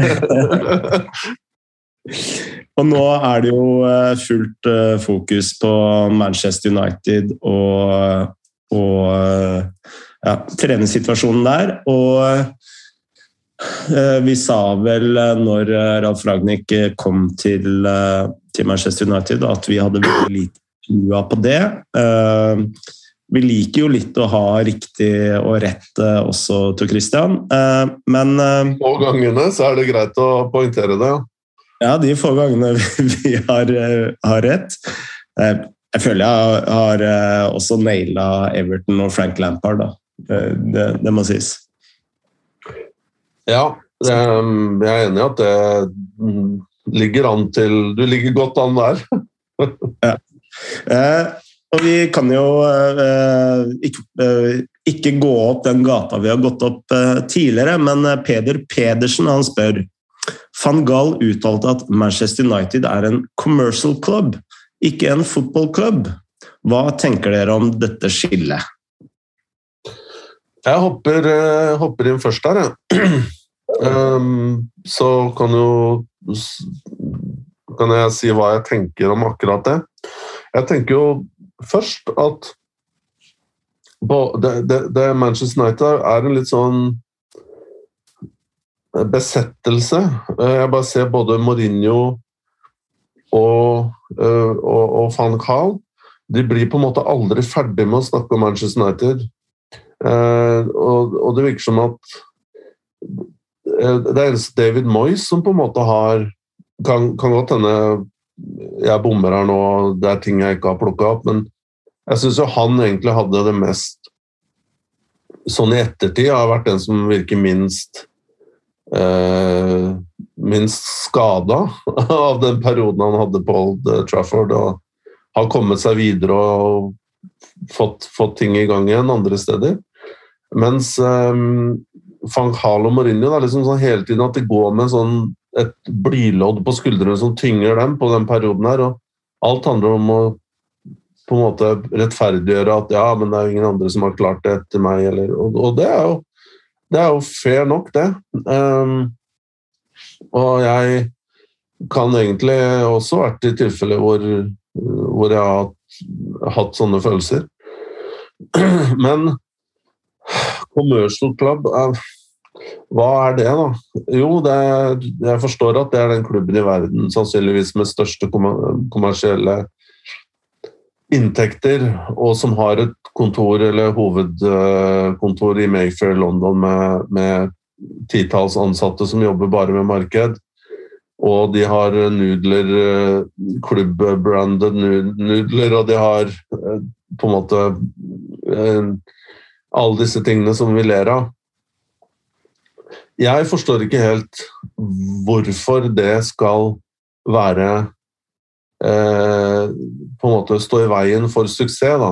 [2.74, 5.72] Og nå er det jo eh, fullt eh, fokus på
[6.14, 8.32] Manchester United og,
[8.74, 9.92] og eh,
[10.26, 11.76] ja, treningssituasjonen der.
[11.90, 12.54] Og
[14.26, 15.68] vi sa vel når
[16.02, 21.60] Ralf Ragnhild kom til, til, Manchester United at vi hadde veldig lite trua på det.
[23.32, 27.38] Vi liker jo litt å ha riktig og rett også, Tor Christian,
[28.10, 28.34] men
[28.82, 31.14] På gangene så er det greit å poengtere det.
[31.80, 31.98] Ja.
[31.98, 32.74] De få gangene
[33.24, 34.76] vi har, eh, har rett.
[35.40, 35.64] Eh,
[35.94, 39.92] jeg føler jeg har eh, også naila Everton og Frank Lampard, da.
[40.24, 41.56] Det, det må sies.
[43.50, 45.54] Ja, jeg er enig i at det
[46.22, 46.52] mm,
[46.94, 49.02] ligger an til Du ligger godt an der.
[50.14, 50.14] ja.
[51.74, 52.44] Og vi kan jo
[53.82, 54.04] ikke,
[54.86, 56.94] ikke gå opp den gata vi har gått opp
[57.26, 59.82] tidligere, men Peder Pedersen han spør
[60.64, 64.38] Van Gaal uttalte at Manchester United er en commercial club,
[64.84, 66.08] ikke en football club.
[66.64, 68.70] Hva tenker dere om dette skillet?
[70.64, 73.24] Jeg hopper, uh, hopper inn først der, jeg.
[73.90, 75.70] um, så kan jo
[77.78, 79.78] kan jeg si hva jeg tenker om akkurat det.
[80.54, 81.06] Jeg tenker jo
[81.64, 82.52] først at
[84.40, 86.80] det, det, det Manchester United er en litt sånn
[88.94, 90.00] besettelse.
[90.38, 91.98] Eh, jeg bare ser både Mourinho
[93.34, 95.76] og, eh, og, og van Kahl.
[96.30, 99.26] De blir på en måte aldri ferdig med å snakke om Manchester United.
[100.04, 102.16] Eh, og, og det virker som at
[103.64, 106.28] det er eneste David Moyes som på en måte har
[106.84, 107.72] Kan, kan godt hende
[108.82, 109.58] jeg bommer her nå,
[110.02, 111.44] det er ting jeg ikke har plukka opp, men
[112.10, 114.10] jeg syns jo han egentlig hadde det mest
[115.46, 118.08] Sånn i ettertid har vært den som virker minst
[118.96, 119.90] eh,
[120.36, 121.64] minst skada
[122.08, 124.52] av den perioden han hadde på Old Trafford.
[124.52, 124.80] og
[125.34, 126.92] har kommet seg videre og
[127.74, 129.78] fått, fått ting i gang igjen andre steder.
[130.54, 131.80] Mens um,
[132.30, 135.16] Frank Gaal og Mourinho det er liksom sånn hele tiden at de går med sånn
[135.58, 138.82] et blylodd på skuldrene som tynger dem på den perioden her.
[138.88, 140.22] og Alt handler om å
[141.24, 144.42] på en måte rettferdiggjøre at ja, men det er jo ingen andre som har klart
[144.44, 145.06] det etter meg.
[145.08, 146.18] Eller, og, og det er jo
[146.94, 148.06] det er jo fair nok, det.
[148.46, 149.12] Um,
[150.34, 151.08] og jeg
[151.90, 154.22] kan egentlig også vært i tilfeller hvor,
[154.74, 157.46] hvor jeg har hatt, sånne følelser.
[159.04, 159.34] Men
[160.74, 161.66] commercial club
[162.94, 163.66] Hva er det, da?
[164.14, 164.96] Jo, det er,
[165.28, 169.64] jeg forstår at det er den klubben i verden sannsynligvis med største kommersielle
[171.12, 171.84] inntekter,
[172.16, 177.52] og som har et kontor eller hovedkontor i Mayfair London med, med
[178.10, 180.38] titalls ansatte som jobber bare med marked.
[181.24, 182.72] Og de har nudler,
[183.64, 186.32] klubbbranded nudler, og de har
[187.20, 187.60] på en måte
[189.74, 191.30] alle disse tingene som vi ler av.
[193.20, 194.40] Jeg forstår ikke helt
[195.26, 196.74] hvorfor det skal
[197.30, 197.90] være eh,
[198.84, 202.10] På en måte stå i veien for suksess, da.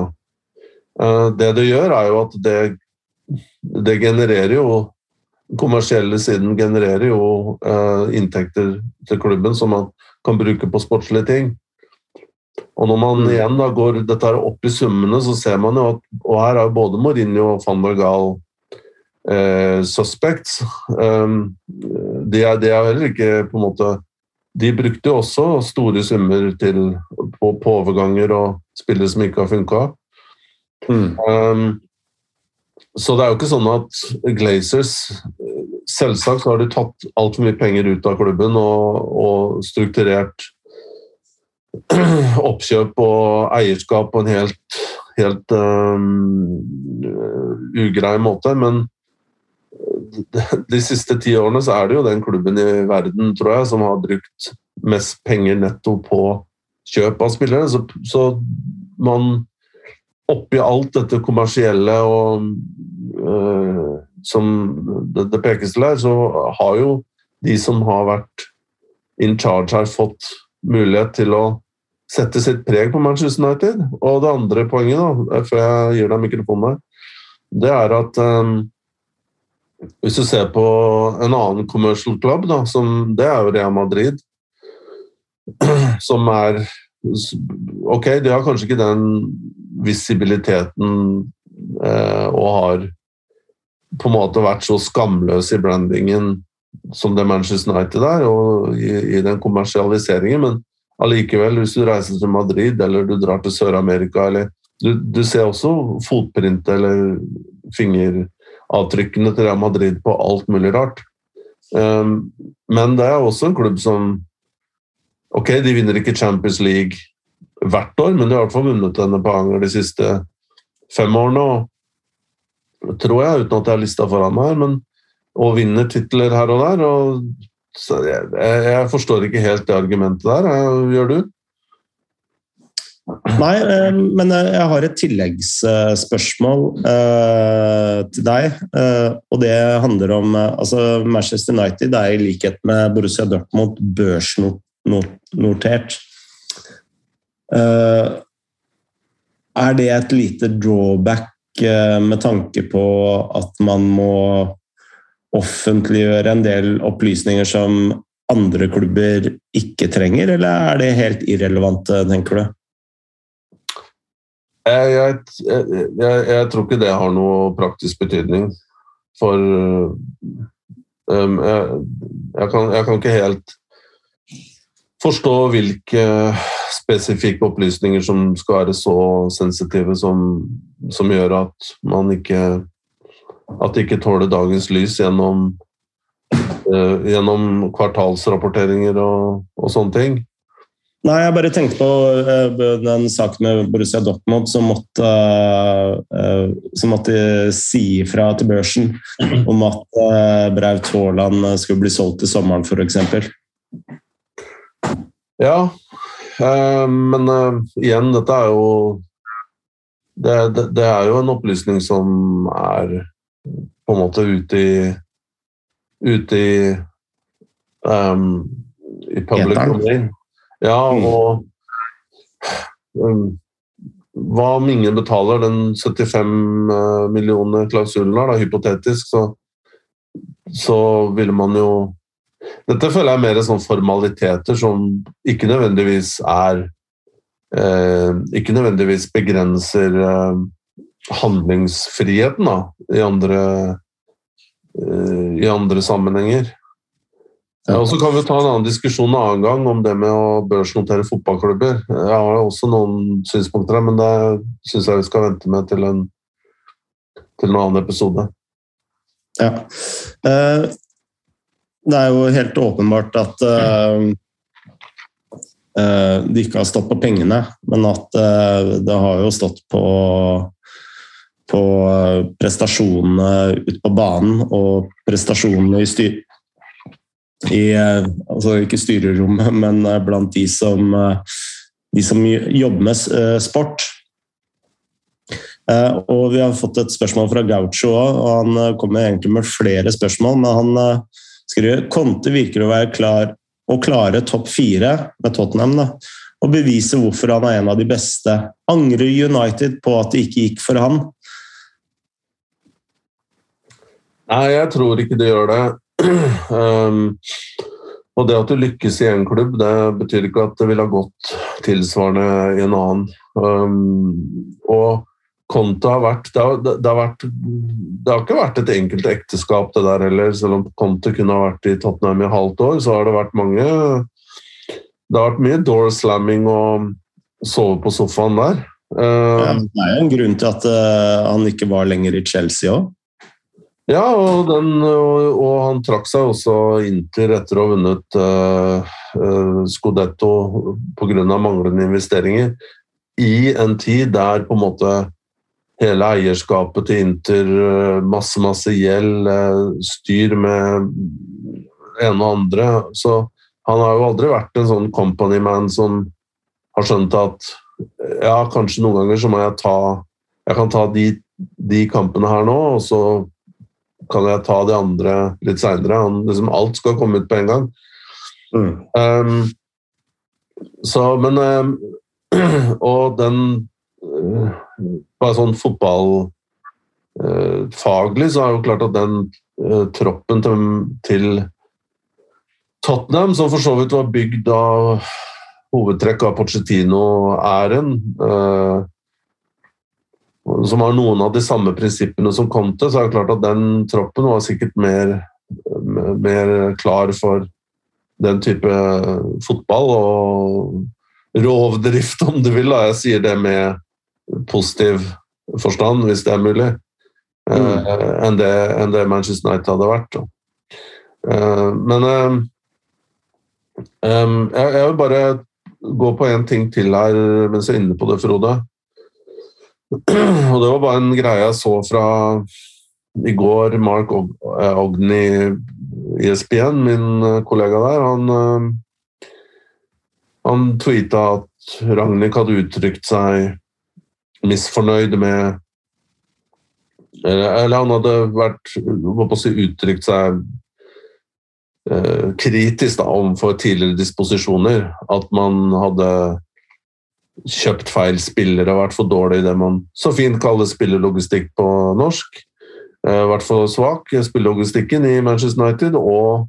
[1.01, 2.57] Eh, det det gjør, er jo at det,
[3.85, 4.67] det genererer jo
[5.59, 8.77] kommersielle siden genererer jo eh, inntekter
[9.09, 9.91] til klubben som man
[10.25, 11.51] kan bruke på sportslige ting.
[12.77, 13.29] Og når man mm.
[13.33, 16.57] igjen da går dette her opp i summene, så ser man jo at Og her
[16.57, 18.27] er jo både Mourinho og van der Gaal
[19.29, 20.61] eh, suspects.
[20.89, 21.55] Um,
[22.31, 23.91] de, er, de er heller ikke på en måte
[24.59, 26.93] De brukte også store summer til,
[27.39, 29.81] på, på overganger og spillere som ikke har funka.
[30.89, 31.17] Mm.
[31.29, 31.81] Um,
[32.97, 34.01] så det er jo ikke sånn at
[34.37, 34.97] Glazers
[35.89, 40.45] Selvsagt har de tatt altfor mye penger ut av klubben og, og strukturert
[42.49, 44.77] oppkjøp og eierskap på en helt,
[45.17, 46.05] helt um,
[47.83, 48.53] ugrei måte.
[48.55, 48.85] Men
[50.73, 53.85] de siste ti årene så er det jo den klubben i verden tror jeg, som
[53.85, 54.53] har brukt
[54.83, 56.21] mest penger netto på
[56.93, 57.69] kjøp av spillere.
[57.71, 58.23] Så, så
[59.01, 59.45] man
[60.31, 62.47] oppi alt dette kommersielle og
[63.19, 64.45] uh, som
[65.15, 66.13] det, det, pekes til her, så
[66.59, 66.93] har jo
[67.43, 68.47] de som har vært
[69.21, 70.31] in charge, her, fått
[70.63, 71.43] mulighet til å
[72.09, 73.83] sette sitt preg på Manchester United.
[73.99, 76.79] Og det andre poenget, da, før jeg gir deg mikrofonen her,
[77.63, 78.55] det er at um,
[80.03, 80.63] hvis du ser på
[81.21, 84.21] en annen commercial club, da, som, det er jo Real Madrid,
[86.09, 86.63] som er
[87.91, 89.01] Ok, de har kanskje ikke den
[89.83, 90.93] visibiliteten
[91.83, 92.85] eh, og har
[93.99, 96.37] på en måte vært så skamløse i brandingen
[96.95, 100.61] som det Manchester United er, og i, i den kommersialiseringen, men
[101.03, 104.49] allikevel, hvis du reiser til Madrid eller du drar til Sør-Amerika eller
[104.83, 107.17] du, du, ser også fotprint eller
[107.75, 108.25] finger
[108.73, 111.01] avtrykkene til Real Madrid på alt mulig rart.
[111.73, 112.31] Um,
[112.69, 114.13] men det er også en klubb som
[115.33, 116.99] Ok, de vinner ikke Champions League
[117.65, 120.09] hvert år, men de har i hvert fall vunnet denne på ganger de siste
[120.93, 121.45] fem årene.
[122.83, 124.75] Og, tror jeg, uten at jeg har lista foran meg, men,
[125.33, 126.83] og vinner titler her og der.
[126.85, 130.51] og jeg, jeg, forstår ikke helt det argumentet der.
[130.93, 131.17] Gjør du?
[133.03, 138.61] Nei, eh, men jeg har et tilleggsspørsmål uh, til deg.
[139.27, 145.99] Og det handler om altså Manchester United er i likhet med Borussia Dortmund børsnotert.
[149.53, 151.59] er det et lite drawback
[152.01, 152.85] med tanke på
[153.37, 154.15] at man må
[155.35, 157.91] offentliggjøre en del opplysninger som
[158.31, 162.43] andre klubber ikke trenger, eller er det helt irrelevant, tenker du?
[164.63, 165.17] Jeg, jeg,
[165.99, 168.47] jeg, jeg, tror ikke det har noe praktisk betydning.
[169.19, 169.35] For
[171.11, 173.55] um, jeg, kan, jeg kan ikke helt
[175.03, 176.05] forstå hvilke
[176.79, 178.95] spesifikke opplysninger som skal være så
[179.35, 180.45] sensitive som,
[180.91, 182.63] som gjør at man ikke
[183.61, 185.49] at det ikke tåler dagens lys gjennom,
[186.33, 190.21] uh, gjennom kvartalsrapporteringer og, og sånne ting.
[191.03, 191.87] Nei, jeg bare tenkte på
[192.23, 195.09] uh, den saken med Borussia Dortmund som måtte,
[196.15, 197.15] uh, som måtte
[197.55, 198.93] si ifra til børsen
[199.51, 203.27] om at uh, Braut Haaland skulle bli solgt til sommeren, f.eks.
[205.43, 205.57] Ja,
[206.87, 207.27] men
[207.81, 208.63] igjen, dette er jo
[210.15, 212.95] det, det, det, er jo en opplysning som er
[213.43, 214.75] på en måte ute i
[216.03, 216.75] ute i
[217.85, 218.43] um,
[219.11, 220.11] i public domain.
[220.63, 221.05] Ja, mm.
[221.05, 221.43] og
[223.03, 223.23] um,
[224.13, 229.23] hva om ingen betaler den 75 uh, millioner klausulen her, da, hypotetisk, så,
[230.53, 230.79] så
[231.17, 231.69] ville man jo
[232.67, 234.89] Dette føler jeg er mer sånn formaliteter som
[235.23, 236.65] ikke nødvendigvis er
[237.55, 240.41] eh, Ikke nødvendigvis begrenser eh,
[241.21, 242.57] handlingsfriheten da,
[242.91, 243.39] i andre,
[244.75, 246.51] eh, i andre sammenhenger.
[247.63, 250.11] Ja, og så kan vi ta en annen diskusjon en annen gang om det med
[250.11, 251.77] å børsnotere fotballklubber.
[251.87, 254.09] Jeg har også noen synspunkter her, men det
[254.67, 256.01] syns jeg vi skal vente med til en,
[257.39, 258.27] til en annen episode.
[259.39, 259.53] Ja.
[260.27, 260.65] Eh,
[261.83, 264.11] det er jo helt åpenbart at eh,
[266.27, 267.39] det ikke har stått på pengene,
[267.71, 268.11] men at
[268.85, 269.81] det har jo stått på
[271.53, 271.63] på
[272.39, 276.21] prestasjonene ute på banen og prestasjonene i styr...
[277.51, 280.93] I, altså ikke styrerommet, men blant de som,
[281.91, 283.83] de som jobber med sport.
[286.07, 289.91] Og vi har fått et spørsmål fra Gaucho òg, og han kommer egentlig med flere
[289.91, 290.39] spørsmål.
[290.39, 291.03] Men han
[291.51, 293.35] skriver Conte virker å være klar
[293.71, 295.75] å klare topp fire med Tottenham.
[295.79, 295.87] Da,
[296.43, 298.33] og bevise hvorfor han er en av de beste.
[298.71, 300.99] Angrer United på at det ikke gikk for han?
[304.33, 305.61] Nei, jeg tror ikke det gjør det.
[306.53, 307.05] Um,
[308.13, 310.91] og det at du lykkes i én klubb, det betyr ikke at det ville ha
[310.91, 311.33] gått
[311.65, 312.27] tilsvarende
[312.59, 313.07] i en annen.
[313.33, 315.07] Um, og
[315.53, 319.71] Conte har vært det har, det har vært det har ikke vært et enkelt ekteskap,
[319.75, 320.33] det der heller.
[320.37, 323.37] Selv om Conte kunne ha vært i Tottenham i halvt år, så har det vært
[323.37, 323.65] mange
[324.73, 326.93] Det har vært mye door slamming og
[327.45, 328.63] sove på sofaen der.
[328.93, 332.25] Um, ja, det er jo en grunn til at uh, han ikke var lenger i
[332.25, 332.91] Chelsea òg.
[333.91, 336.53] Ja, og, den, og, og, han trakk seg også
[336.87, 341.25] inntil etter å ha vunnet uh, uh, Scudetto pga.
[341.27, 342.53] manglende investeringer.
[343.19, 344.93] I en tid der på en måte
[345.81, 349.27] hele eierskapet til Inter, uh, masse, masse gjeld,
[349.83, 350.87] styr med
[351.99, 352.69] ene og andre.
[352.95, 353.25] Så
[353.67, 356.05] han har jo aldri vært en sånn company man som
[356.77, 357.51] har skjønt at
[358.23, 359.77] ja, kanskje noen ganger så må jeg ta
[360.47, 361.05] Jeg kan ta de,
[361.71, 362.99] de kampene her nå, og så
[364.11, 365.13] kan jeg ta de andre
[365.45, 365.97] litt seinere?
[366.27, 367.63] Liksom, alt skal komme ut på en gang.
[368.53, 368.73] Mm.
[368.97, 369.39] Um,
[370.85, 371.79] så, men um,
[372.93, 373.37] Og den
[374.05, 374.49] uh,
[375.21, 379.13] Bare sånn fotballfaglig uh, så er det jo klart at den
[379.63, 380.61] uh, troppen til,
[381.07, 381.25] til,
[382.83, 384.99] Tottenham, som for så vidt var bygd av
[385.73, 388.83] hovedtrekk av Pochettino-æren uh,
[390.43, 393.85] som har noen av de samme prinsippene som Conte, så er det klart at den
[393.91, 395.15] troppen var sikkert mer,
[396.19, 397.45] mer klar for
[398.23, 398.73] den type
[399.45, 402.69] fotball og rovdrift, om du vil.
[402.71, 402.89] Da.
[402.91, 403.79] Jeg sier det med
[404.51, 405.01] positiv
[405.59, 406.69] forstand, hvis det er mulig,
[407.49, 407.55] mm.
[407.55, 410.19] uh, enn, det, en det, Manchester United hadde vært.
[411.23, 412.07] Uh, men
[414.03, 415.23] jeg, jeg, vil bare
[416.03, 417.15] gå på en ting til her
[417.51, 418.57] mens jeg er inne på det, Frode.
[419.93, 422.05] Og det var bare en greie jeg så fra
[423.27, 423.77] i går.
[423.81, 425.23] Mark Ogni
[426.21, 429.27] i ESPN, min eh, kollega der, han, eh,
[430.49, 433.53] han tweeta at Ragnhild hadde uttrykt seg
[434.43, 435.59] misfornøyd med
[437.23, 438.73] Eller han hadde vært
[439.39, 440.41] si, uttrykt seg
[441.87, 444.89] eh, kritisk da, overfor tidligere disposisjoner.
[445.07, 446.09] At man hadde
[447.41, 451.67] kjøpt feil spillere og vært for dårlig i det man så fint kaller spillelogistikk på
[451.99, 452.41] norsk.
[453.03, 455.97] Uh, vært for svak spillelogistikken i Manchester United.
[455.97, 456.47] Og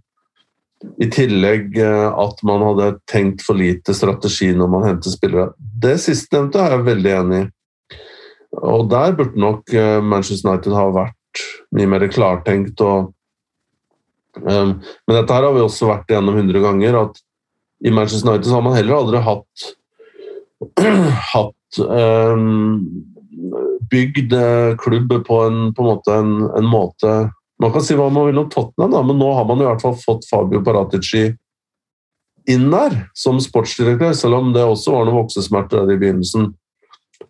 [1.01, 5.51] i tillegg uh, at man hadde tenkt for lite strategi når man henter spillere.
[5.59, 7.51] Det sistnevnte er jeg veldig enig i.
[8.63, 12.79] Og der burde nok uh, Manchester United ha vært mye mer klartenkt.
[12.85, 13.11] Og,
[14.45, 14.77] men
[15.11, 17.01] dette her har vi også vært igjennom 100 ganger.
[17.01, 17.19] at
[17.85, 19.65] i Manchester United har man heller aldri hatt
[21.33, 22.89] hatt um,
[23.91, 27.15] bygd eh, klubb på en, på en måte, en, en, måte
[27.63, 29.83] Man kan si hva man vil om Tottenham, da, men nå har man i hvert
[29.83, 31.29] fall fått Fabio Paratici
[32.51, 36.51] inn der som sportsdirektør, selv om det også var noen voksesmerter der i begynnelsen.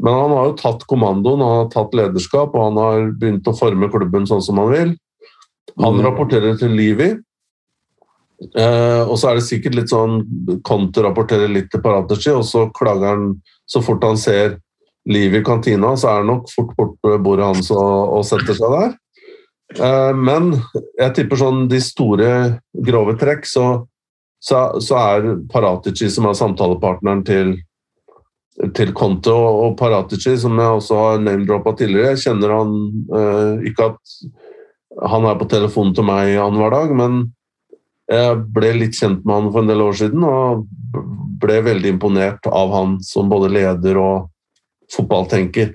[0.02, 3.54] Men han har jo tatt kommandoen, han har tatt lederskap og han har begynt å
[3.54, 4.90] forme klubben sånn som han vil.
[5.78, 6.02] Han mm.
[6.08, 7.12] rapporterer til Livi,
[8.52, 10.20] Eh, og så er det sikkert litt sånn
[10.66, 13.32] Conte rapporterer litt til Paratici, og så klager han
[13.70, 14.58] så fort han ser
[15.08, 18.56] livet i kantina, så er han nok fort borte ved bordet hans og, og, setter
[18.56, 18.94] seg der.
[19.74, 20.52] Uh, men
[21.00, 22.30] jeg tipper sånn de store,
[22.86, 23.66] grove trekk, så,
[24.40, 27.56] så, så er Paratici som er samtalepartneren til
[28.70, 32.12] til Conte og, og Paratici, som jeg også har name-droppa tidligere.
[32.12, 32.76] Jeg kjenner han
[33.10, 34.12] uh, ikke at
[35.10, 37.16] han er på telefonen til meg annenhver dag, men
[38.10, 40.64] jeg ble litt kjent med han for en del år siden og
[41.40, 44.30] ble veldig imponert av han som både leder og
[44.92, 45.72] fotballtenker.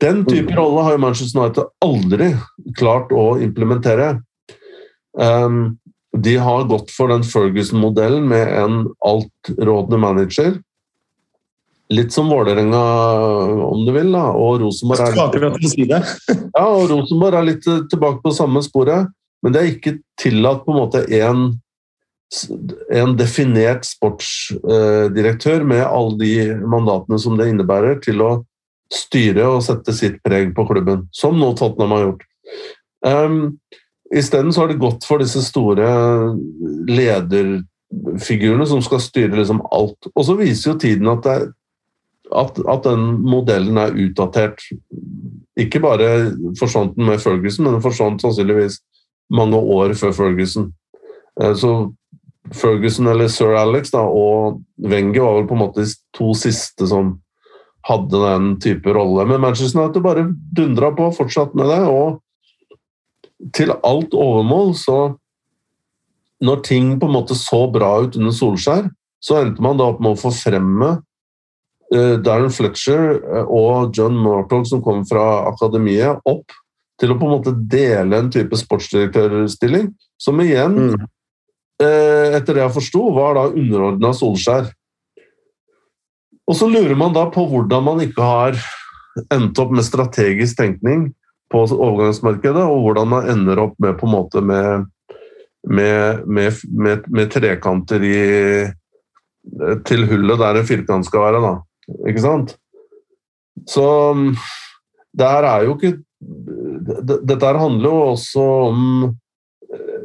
[0.00, 0.56] Den type mm.
[0.56, 2.30] rolle har jo Manchester United aldri
[2.76, 4.14] klart å implementere.
[5.16, 5.78] Um,
[6.16, 10.58] de har gått for den Ferguson-modellen med en altrådende manager.
[11.90, 12.80] Litt som Vålerenga,
[13.66, 14.12] om du vil.
[14.14, 14.28] Da.
[14.36, 15.96] Og Rosenborg er litt,
[16.58, 19.10] ja, og Rosenborg er litt tilbake på samme sporet.
[19.42, 21.48] Men det er ikke tillatt på en måte én
[22.94, 28.32] en definert sportsdirektør med alle de mandatene som det innebærer, til å
[28.90, 32.26] styre og sette sitt preg på klubben, som nå Tottenham har gjort.
[33.06, 33.40] Um,
[34.10, 35.86] Isteden har det gått for disse store
[36.90, 40.10] lederfigurene som skal styre liksom alt.
[40.14, 41.44] Og så viser jo tiden at, er,
[42.34, 44.64] at, at, den modellen er utdatert.
[45.58, 48.80] Ikke bare forsvant den med Ferguson, men den forsvant sannsynligvis
[49.30, 50.72] mange år før Ferguson.
[51.38, 51.76] Eh, så
[52.54, 56.88] Ferguson eller sir Alex da, og Wenger var vel på en måte de to siste
[56.90, 57.18] som
[57.86, 59.26] hadde den type rolle.
[59.28, 60.26] Men Manchester United bare
[60.56, 61.80] dundra på, fortsatt med det.
[61.88, 62.20] og
[63.56, 65.16] til alt overmål, så
[66.40, 68.86] Når ting på en måte så bra ut under Solskjær,
[69.20, 70.86] så endte man da opp med å forfremme
[71.92, 76.48] uh, Darren Fletcher uh, og John Mortog, som kom fra akademiet, opp
[76.96, 81.04] til å på en måte dele en type sportsdirektørstilling, som igjen, mm.
[81.82, 84.70] Uh, etter det jeg forsto, var da underordna Solskjær.
[86.50, 88.58] Og så lurer man da på hvordan man ikke har
[89.34, 91.10] endt opp med strategisk tenkning
[91.50, 94.86] på overgangsmarkedet, og hvordan man ender opp med på en måte med,
[95.66, 98.20] med, med, med trekanter i,
[99.86, 101.42] til hullet der en firkant skal være.
[101.42, 101.54] Da.
[102.10, 102.54] Ikke sant?
[103.68, 103.86] Så
[105.10, 105.98] det her er jo ikke
[106.80, 108.78] Dette handler jo også om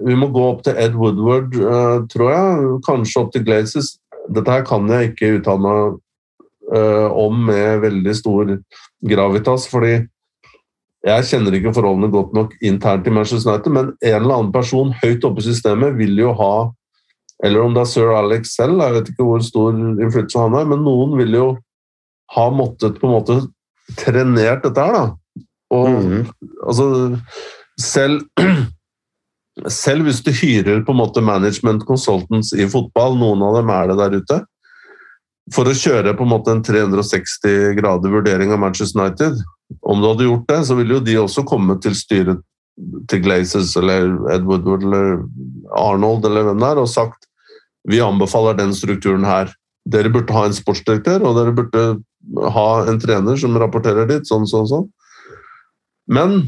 [0.05, 2.73] Vi må gå opp til Ed Woodward, eh, tror jeg.
[2.87, 3.95] Kanskje opp til Glazes.
[4.33, 5.99] Dette her kan jeg ikke uttale meg
[6.75, 8.57] eh, om med veldig stor
[9.05, 9.99] gravitas, fordi
[11.05, 14.93] jeg kjenner ikke forholdene godt nok internt i Manchester United, men en eller annen person
[15.03, 16.55] høyt oppe i systemet vil jo ha
[17.43, 20.69] Eller om det er sir Alex selv, jeg vet ikke hvor stor innflytelse han har,
[20.71, 21.47] men noen vil jo
[22.31, 23.35] ha måttet på en måte
[23.99, 25.43] trenert dette her, da.
[25.75, 26.21] Og mm.
[26.63, 26.87] altså
[27.75, 28.23] selv,
[29.71, 33.91] selv hvis du hyrer på en måte management consultants i fotball, noen av dem er
[33.91, 34.39] det der ute,
[35.53, 39.37] for å kjøre på en måte en 360 grader vurdering av Manchester United,
[39.85, 42.41] om du hadde gjort det, så ville jo de også komme til styret
[43.09, 45.21] til Glazes eller Edward Wood eller
[45.79, 47.29] Arnold eller hvem det er, og sagt
[47.87, 49.51] vi anbefaler den strukturen her.
[49.85, 51.83] Dere burde ha en sportsdirektør, og dere burde
[52.55, 54.87] ha en trener som rapporterer dit, sånn, sånn, sånn.
[56.09, 56.39] Men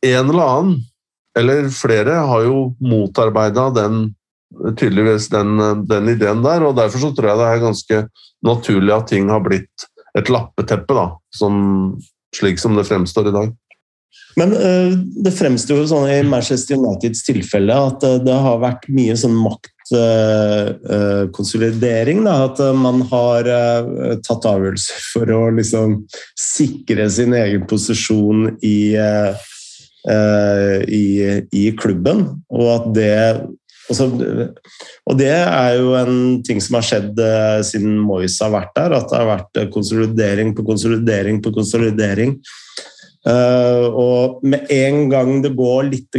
[0.00, 0.78] en eller annen,
[1.38, 4.14] eller flere, har jo motarbeida den
[4.76, 7.96] tydeligvis den, den, ideen der, og derfor så tror jeg det er ganske
[8.46, 9.86] naturlig at ting har blitt
[10.18, 11.52] et lappeteppe, da, som,
[12.34, 13.48] slik som det fremstår i dag.
[14.38, 14.92] Men uh,
[15.24, 19.36] det fremstår jo sånn i Manchester Uniteds tilfelle at uh, det har vært mye sånn
[19.38, 22.26] maktkonsolidering.
[22.26, 23.42] Uh, at man har
[24.26, 25.88] tatt avgjørelser for å liksom
[26.38, 28.96] sikre sin egen posisjon i,
[30.00, 31.04] i,
[31.52, 33.10] i klubben, og at det
[33.90, 38.74] så, og det er jo en ting som har skjedd uh, siden Moyes har vært
[38.76, 38.94] der.
[38.96, 42.38] At det har vært eh, konsolidering på konsolidering på konsolidering.
[43.20, 46.16] Og med en gang det går litt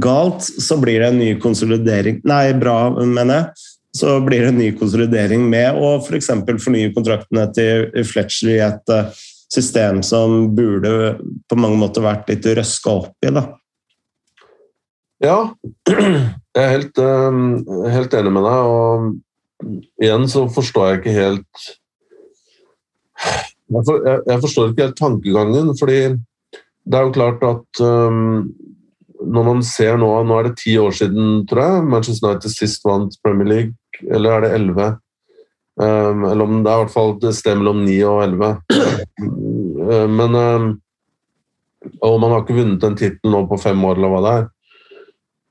[0.00, 3.66] galt, så blir det en ny konsolidering Nei, bra, mener jeg.
[4.00, 6.30] Så blir det en ny konsolidering med å f.eks.
[6.46, 8.94] For fornye kontraktene til Fletcher i et
[9.54, 11.14] system som burde
[11.48, 13.30] på mange måter vært litt røska opp i.
[13.34, 13.46] da.
[15.24, 15.38] Ja,
[16.56, 18.74] jeg er helt, ehm, helt, enig med deg.
[18.74, 21.66] Og igjen så forstår jeg ikke helt
[23.74, 26.00] Jeg, forstår ikke helt tankegangen, fordi
[26.84, 28.50] det er jo klart at um,
[29.24, 32.84] når man ser nå Nå er det ti år siden, tror jeg, Manchester United sist
[32.84, 33.72] vant Premier League.
[34.10, 34.90] Eller er det elleve?
[35.74, 38.50] Um, eller om det er i hvert fall et sted mellom 9 og elleve.
[39.20, 40.66] Uh, men um,
[41.98, 44.46] Og man har ikke vunnet en tittel nå på fem år, eller hva det er.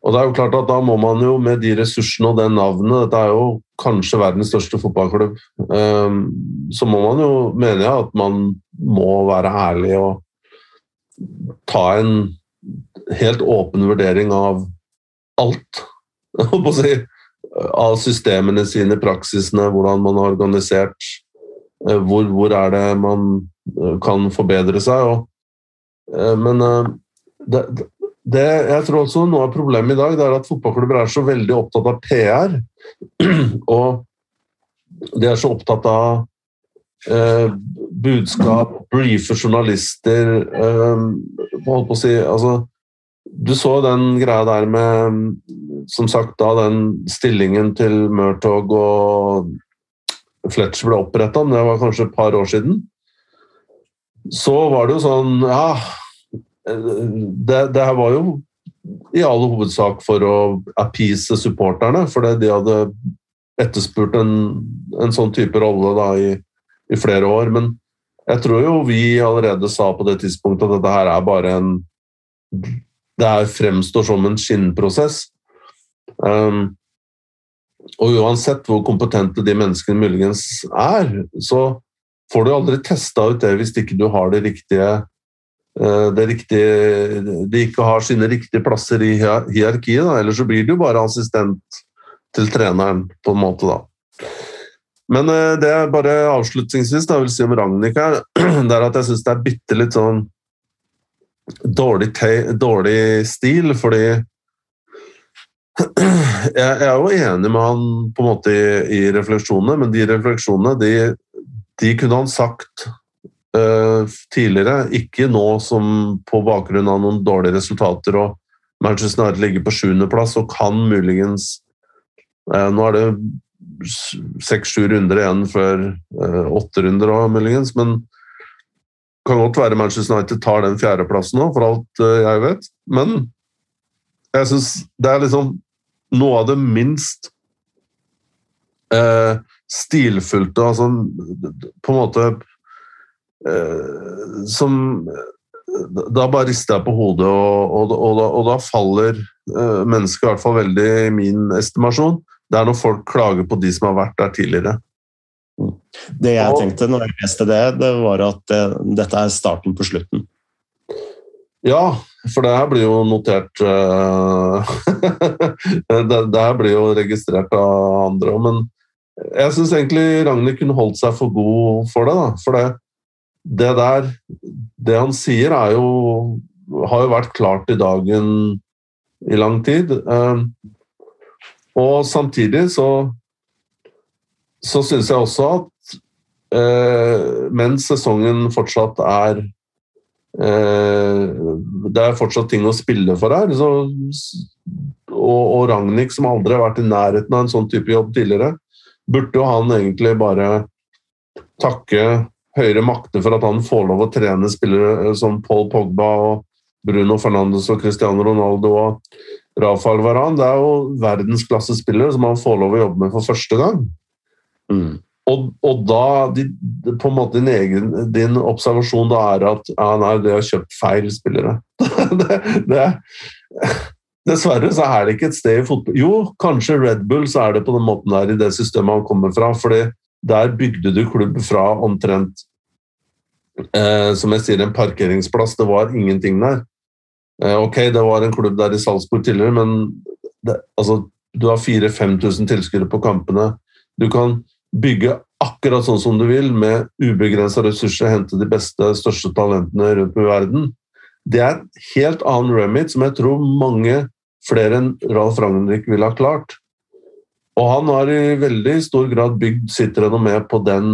[0.04, 2.50] Og det er jo klart at Da må man jo med de ressursene og det
[2.52, 3.46] navnet Dette er jo
[3.84, 5.36] kanskje verdens største fotballklubb.
[5.68, 6.22] Um,
[6.72, 10.22] så må man jo, mener jeg, at man må være ærlig og
[11.68, 12.14] ta en
[13.20, 14.64] helt åpen vurdering av
[15.42, 15.84] alt.
[16.40, 16.94] Holdt på å Si,
[17.54, 21.10] av systemene sine, praksisene, hvordan man har organisert.
[21.88, 23.28] Eh, hvor, hvor er det man
[23.76, 25.10] eh, kan forbedre seg?
[25.12, 25.28] Og,
[26.16, 26.64] eh, men
[27.46, 27.66] det,
[28.24, 31.26] det, jeg tror også Noe av problemet i dag det er at fotballklubber er så
[31.28, 32.58] veldig opptatt av PR.
[33.78, 34.04] Og
[35.20, 36.24] de er så opptatt av
[37.12, 37.50] eh,
[38.04, 41.04] budskap, briefe journalister eh,
[41.66, 42.62] holdt på å si, altså,
[43.34, 45.34] Du så den greia der med
[45.90, 49.52] som sagt da den stillingen til Murtog og
[50.52, 52.82] Fletcher ble oppretta, det var kanskje et par år siden.
[54.32, 55.76] Så var det jo sånn Ja,
[56.64, 58.24] det, det her var jo
[59.16, 60.38] i all hovedsak for å
[60.80, 62.78] appease supporterne, fordi de hadde
[63.62, 64.34] etterspurt en,
[65.00, 66.32] en sånn type rolle da, i,
[66.92, 67.52] i, flere år.
[67.54, 67.70] Men
[68.28, 71.70] jeg tror jo vi allerede sa på det tidspunktet at dette her er bare en
[73.20, 75.28] Det her fremstår som en skinnprosess.
[76.24, 76.74] Um,
[78.00, 81.10] og uansett hvor kompetente de menneskene muligens er,
[81.42, 81.80] så
[82.34, 84.88] får du aldri testa ut det hvis ikke du har det riktige
[85.80, 90.06] eh, det riktige, de ikke har sine riktige plasser i hierarkiet.
[90.08, 90.20] Da.
[90.22, 91.84] Ellers så blir du bare assistent
[92.34, 93.68] til treneren, på en måte.
[93.70, 94.32] da.
[95.14, 98.22] Men eh, det er bare avslutningsvis da, jeg vil si om Ragnhild her,
[98.70, 100.24] det er at jeg syns det er bitte litt sånn
[101.64, 102.14] dårlig,
[102.60, 104.04] dårlig stil, fordi
[106.54, 110.94] jeg, er jo enig med han på en måte i, refleksjonene, men de refleksjonene de,
[111.82, 112.88] de kunne han sagt
[113.58, 114.88] uh, tidligere.
[114.96, 118.40] Ikke nå som på bakgrunn av noen dårlige resultater og
[118.84, 121.56] Manchester United ligger på sjuendeplass og kan muligens
[122.54, 123.08] uh, Nå er det
[124.44, 125.88] seks-sju runder igjen før
[126.20, 128.02] uh, åtte runder også, muligens, men
[129.28, 132.68] kan godt være Manchester United tar den fjerdeplassen nå, for alt jeg vet.
[132.92, 133.14] Men
[134.34, 134.72] jeg syns
[135.02, 135.54] det er liksom
[136.18, 137.30] noe av det minst
[138.94, 139.40] eh,
[139.74, 140.90] stilfullte altså,
[141.82, 142.26] På en måte
[143.50, 144.76] eh, Som
[146.14, 150.28] Da bare rister jeg på hodet, og, og, og, da, og da, faller eh, mennesket
[150.28, 152.20] i hvert fall veldig i min estimasjon.
[152.52, 154.76] Det er når folk klager på de som har vært der tidligere.
[156.24, 159.76] Det jeg tenkte når jeg leste det, det var at det, eh, dette er starten
[159.78, 160.26] på slutten.
[161.64, 161.96] Ja,
[162.34, 164.68] for det her blir jo notert uh,
[165.90, 168.58] det, det, her blir jo registrert av andre men
[169.38, 172.16] jeg syns egentlig Ragnhild kunne holdt seg for god for det.
[172.18, 172.66] da, For det,
[173.44, 174.10] det der
[174.90, 175.88] Det han sier, er jo
[176.90, 178.28] har jo vært klart i dagen
[179.30, 179.92] i lang tid.
[180.08, 180.48] Uh,
[181.80, 182.88] og samtidig så
[184.64, 185.98] så syns jeg også at
[186.56, 189.44] eh, mens sesongen fortsatt er
[190.34, 191.24] Eh,
[191.94, 193.52] det er fortsatt ting å spille for her.
[193.58, 193.70] Så,
[195.14, 198.56] og, og Ragnhild, som aldri har vært i nærheten av en sånn type jobb tidligere,
[199.10, 200.48] burde jo han egentlig bare
[201.62, 202.24] takke
[202.58, 206.44] høyere makter for at han får lov å trene spillere eh, som Paul Pogba og
[206.84, 209.20] Bruno Fernandes og Cristiano Ronaldo og
[209.60, 210.40] Rafael Varan.
[210.40, 210.72] Det er jo
[211.04, 213.84] verdensklassespillere som han får lov å jobbe med for første gang.
[214.74, 214.94] Mm.
[215.32, 216.06] Og, og, da
[217.00, 220.76] på en måte din, egen, din observasjon da er at ja, nei, de har kjøpt
[220.76, 221.54] feil spillere.
[222.20, 222.88] det, det,
[224.30, 226.12] dessverre så er det ikke et sted i fotball Jo,
[226.44, 229.32] kanskje Red Bull så er det på den måten der i det systemet han kommer
[229.36, 229.54] fra.
[229.56, 229.86] fordi
[230.24, 232.46] der bygde du klubb fra omtrent
[233.76, 235.58] eh, som jeg sier, en parkeringsplass.
[235.60, 236.64] Det var ingenting der.
[237.44, 240.04] Eh, ok, det var en klubb der i Salzburg tidligere, men
[240.48, 241.04] det, altså,
[241.34, 243.54] du har 4000-5000 tilskuere på kampene.
[244.00, 244.42] Du kan
[244.74, 250.18] bygge akkurat sånn som du vil, med ubegrensa ressurser, hente de beste, største talentene rundt
[250.18, 250.72] i verden.
[251.24, 254.04] Det er en helt annen remit som jeg tror mange
[254.48, 256.58] flere enn Ralf Ragnhild ville ha klart.
[257.60, 260.90] Og han har i veldig stor grad bygd sitt renommé på den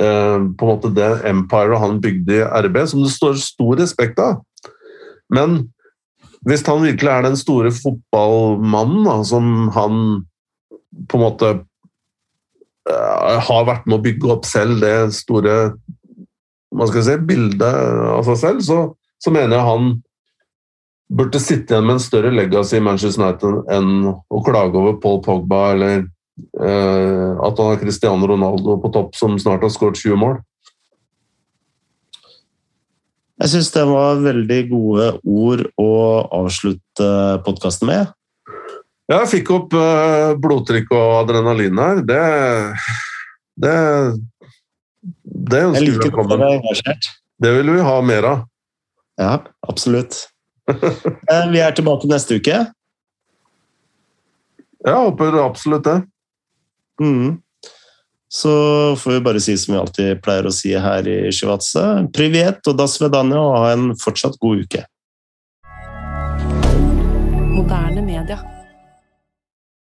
[0.00, 4.22] eh, på en måte det empiret han bygde i RB, som det står stor respekt
[4.22, 4.40] av.
[5.34, 5.64] Men
[6.46, 10.02] hvis han virkelig er den store fotballmannen da, som han
[11.10, 11.54] på en måte
[12.84, 15.54] har vært med å bygge opp selv det store
[16.74, 17.76] hva skal jeg si, bildet
[18.10, 18.78] av seg selv, så,
[19.22, 19.92] så, mener jeg han
[21.14, 25.20] burde sitte igjen med en større legacy i Manchester United enn å klage over Paul
[25.22, 30.18] Pogba eller eh, at han har Cristiano Ronaldo på topp som snart har skåret 20
[30.18, 30.40] mål.
[33.42, 35.94] Jeg syns det var veldig gode ord å
[36.42, 37.08] avslutte
[37.46, 38.12] podkasten med.
[39.04, 42.00] Ja, jeg fikk opp uh, blodtrykk og adrenalin her.
[42.08, 42.20] Det
[43.54, 43.74] Det,
[45.52, 46.40] det ønsker vi velkommen.
[47.38, 48.46] Det vil vi ha mer av.
[49.20, 49.34] Ja,
[49.68, 50.24] absolutt.
[50.66, 52.64] Eh, vi er tilbake neste uke.
[54.84, 55.98] Jeg håper absolutt det.
[57.00, 57.38] Mm.
[58.28, 58.50] Så
[58.98, 61.84] får vi bare si som vi alltid pleier å si her i Shivatse,
[62.16, 64.82] privet og da vedanje, og ha en fortsatt god uke.
[67.54, 68.53] Moderne media.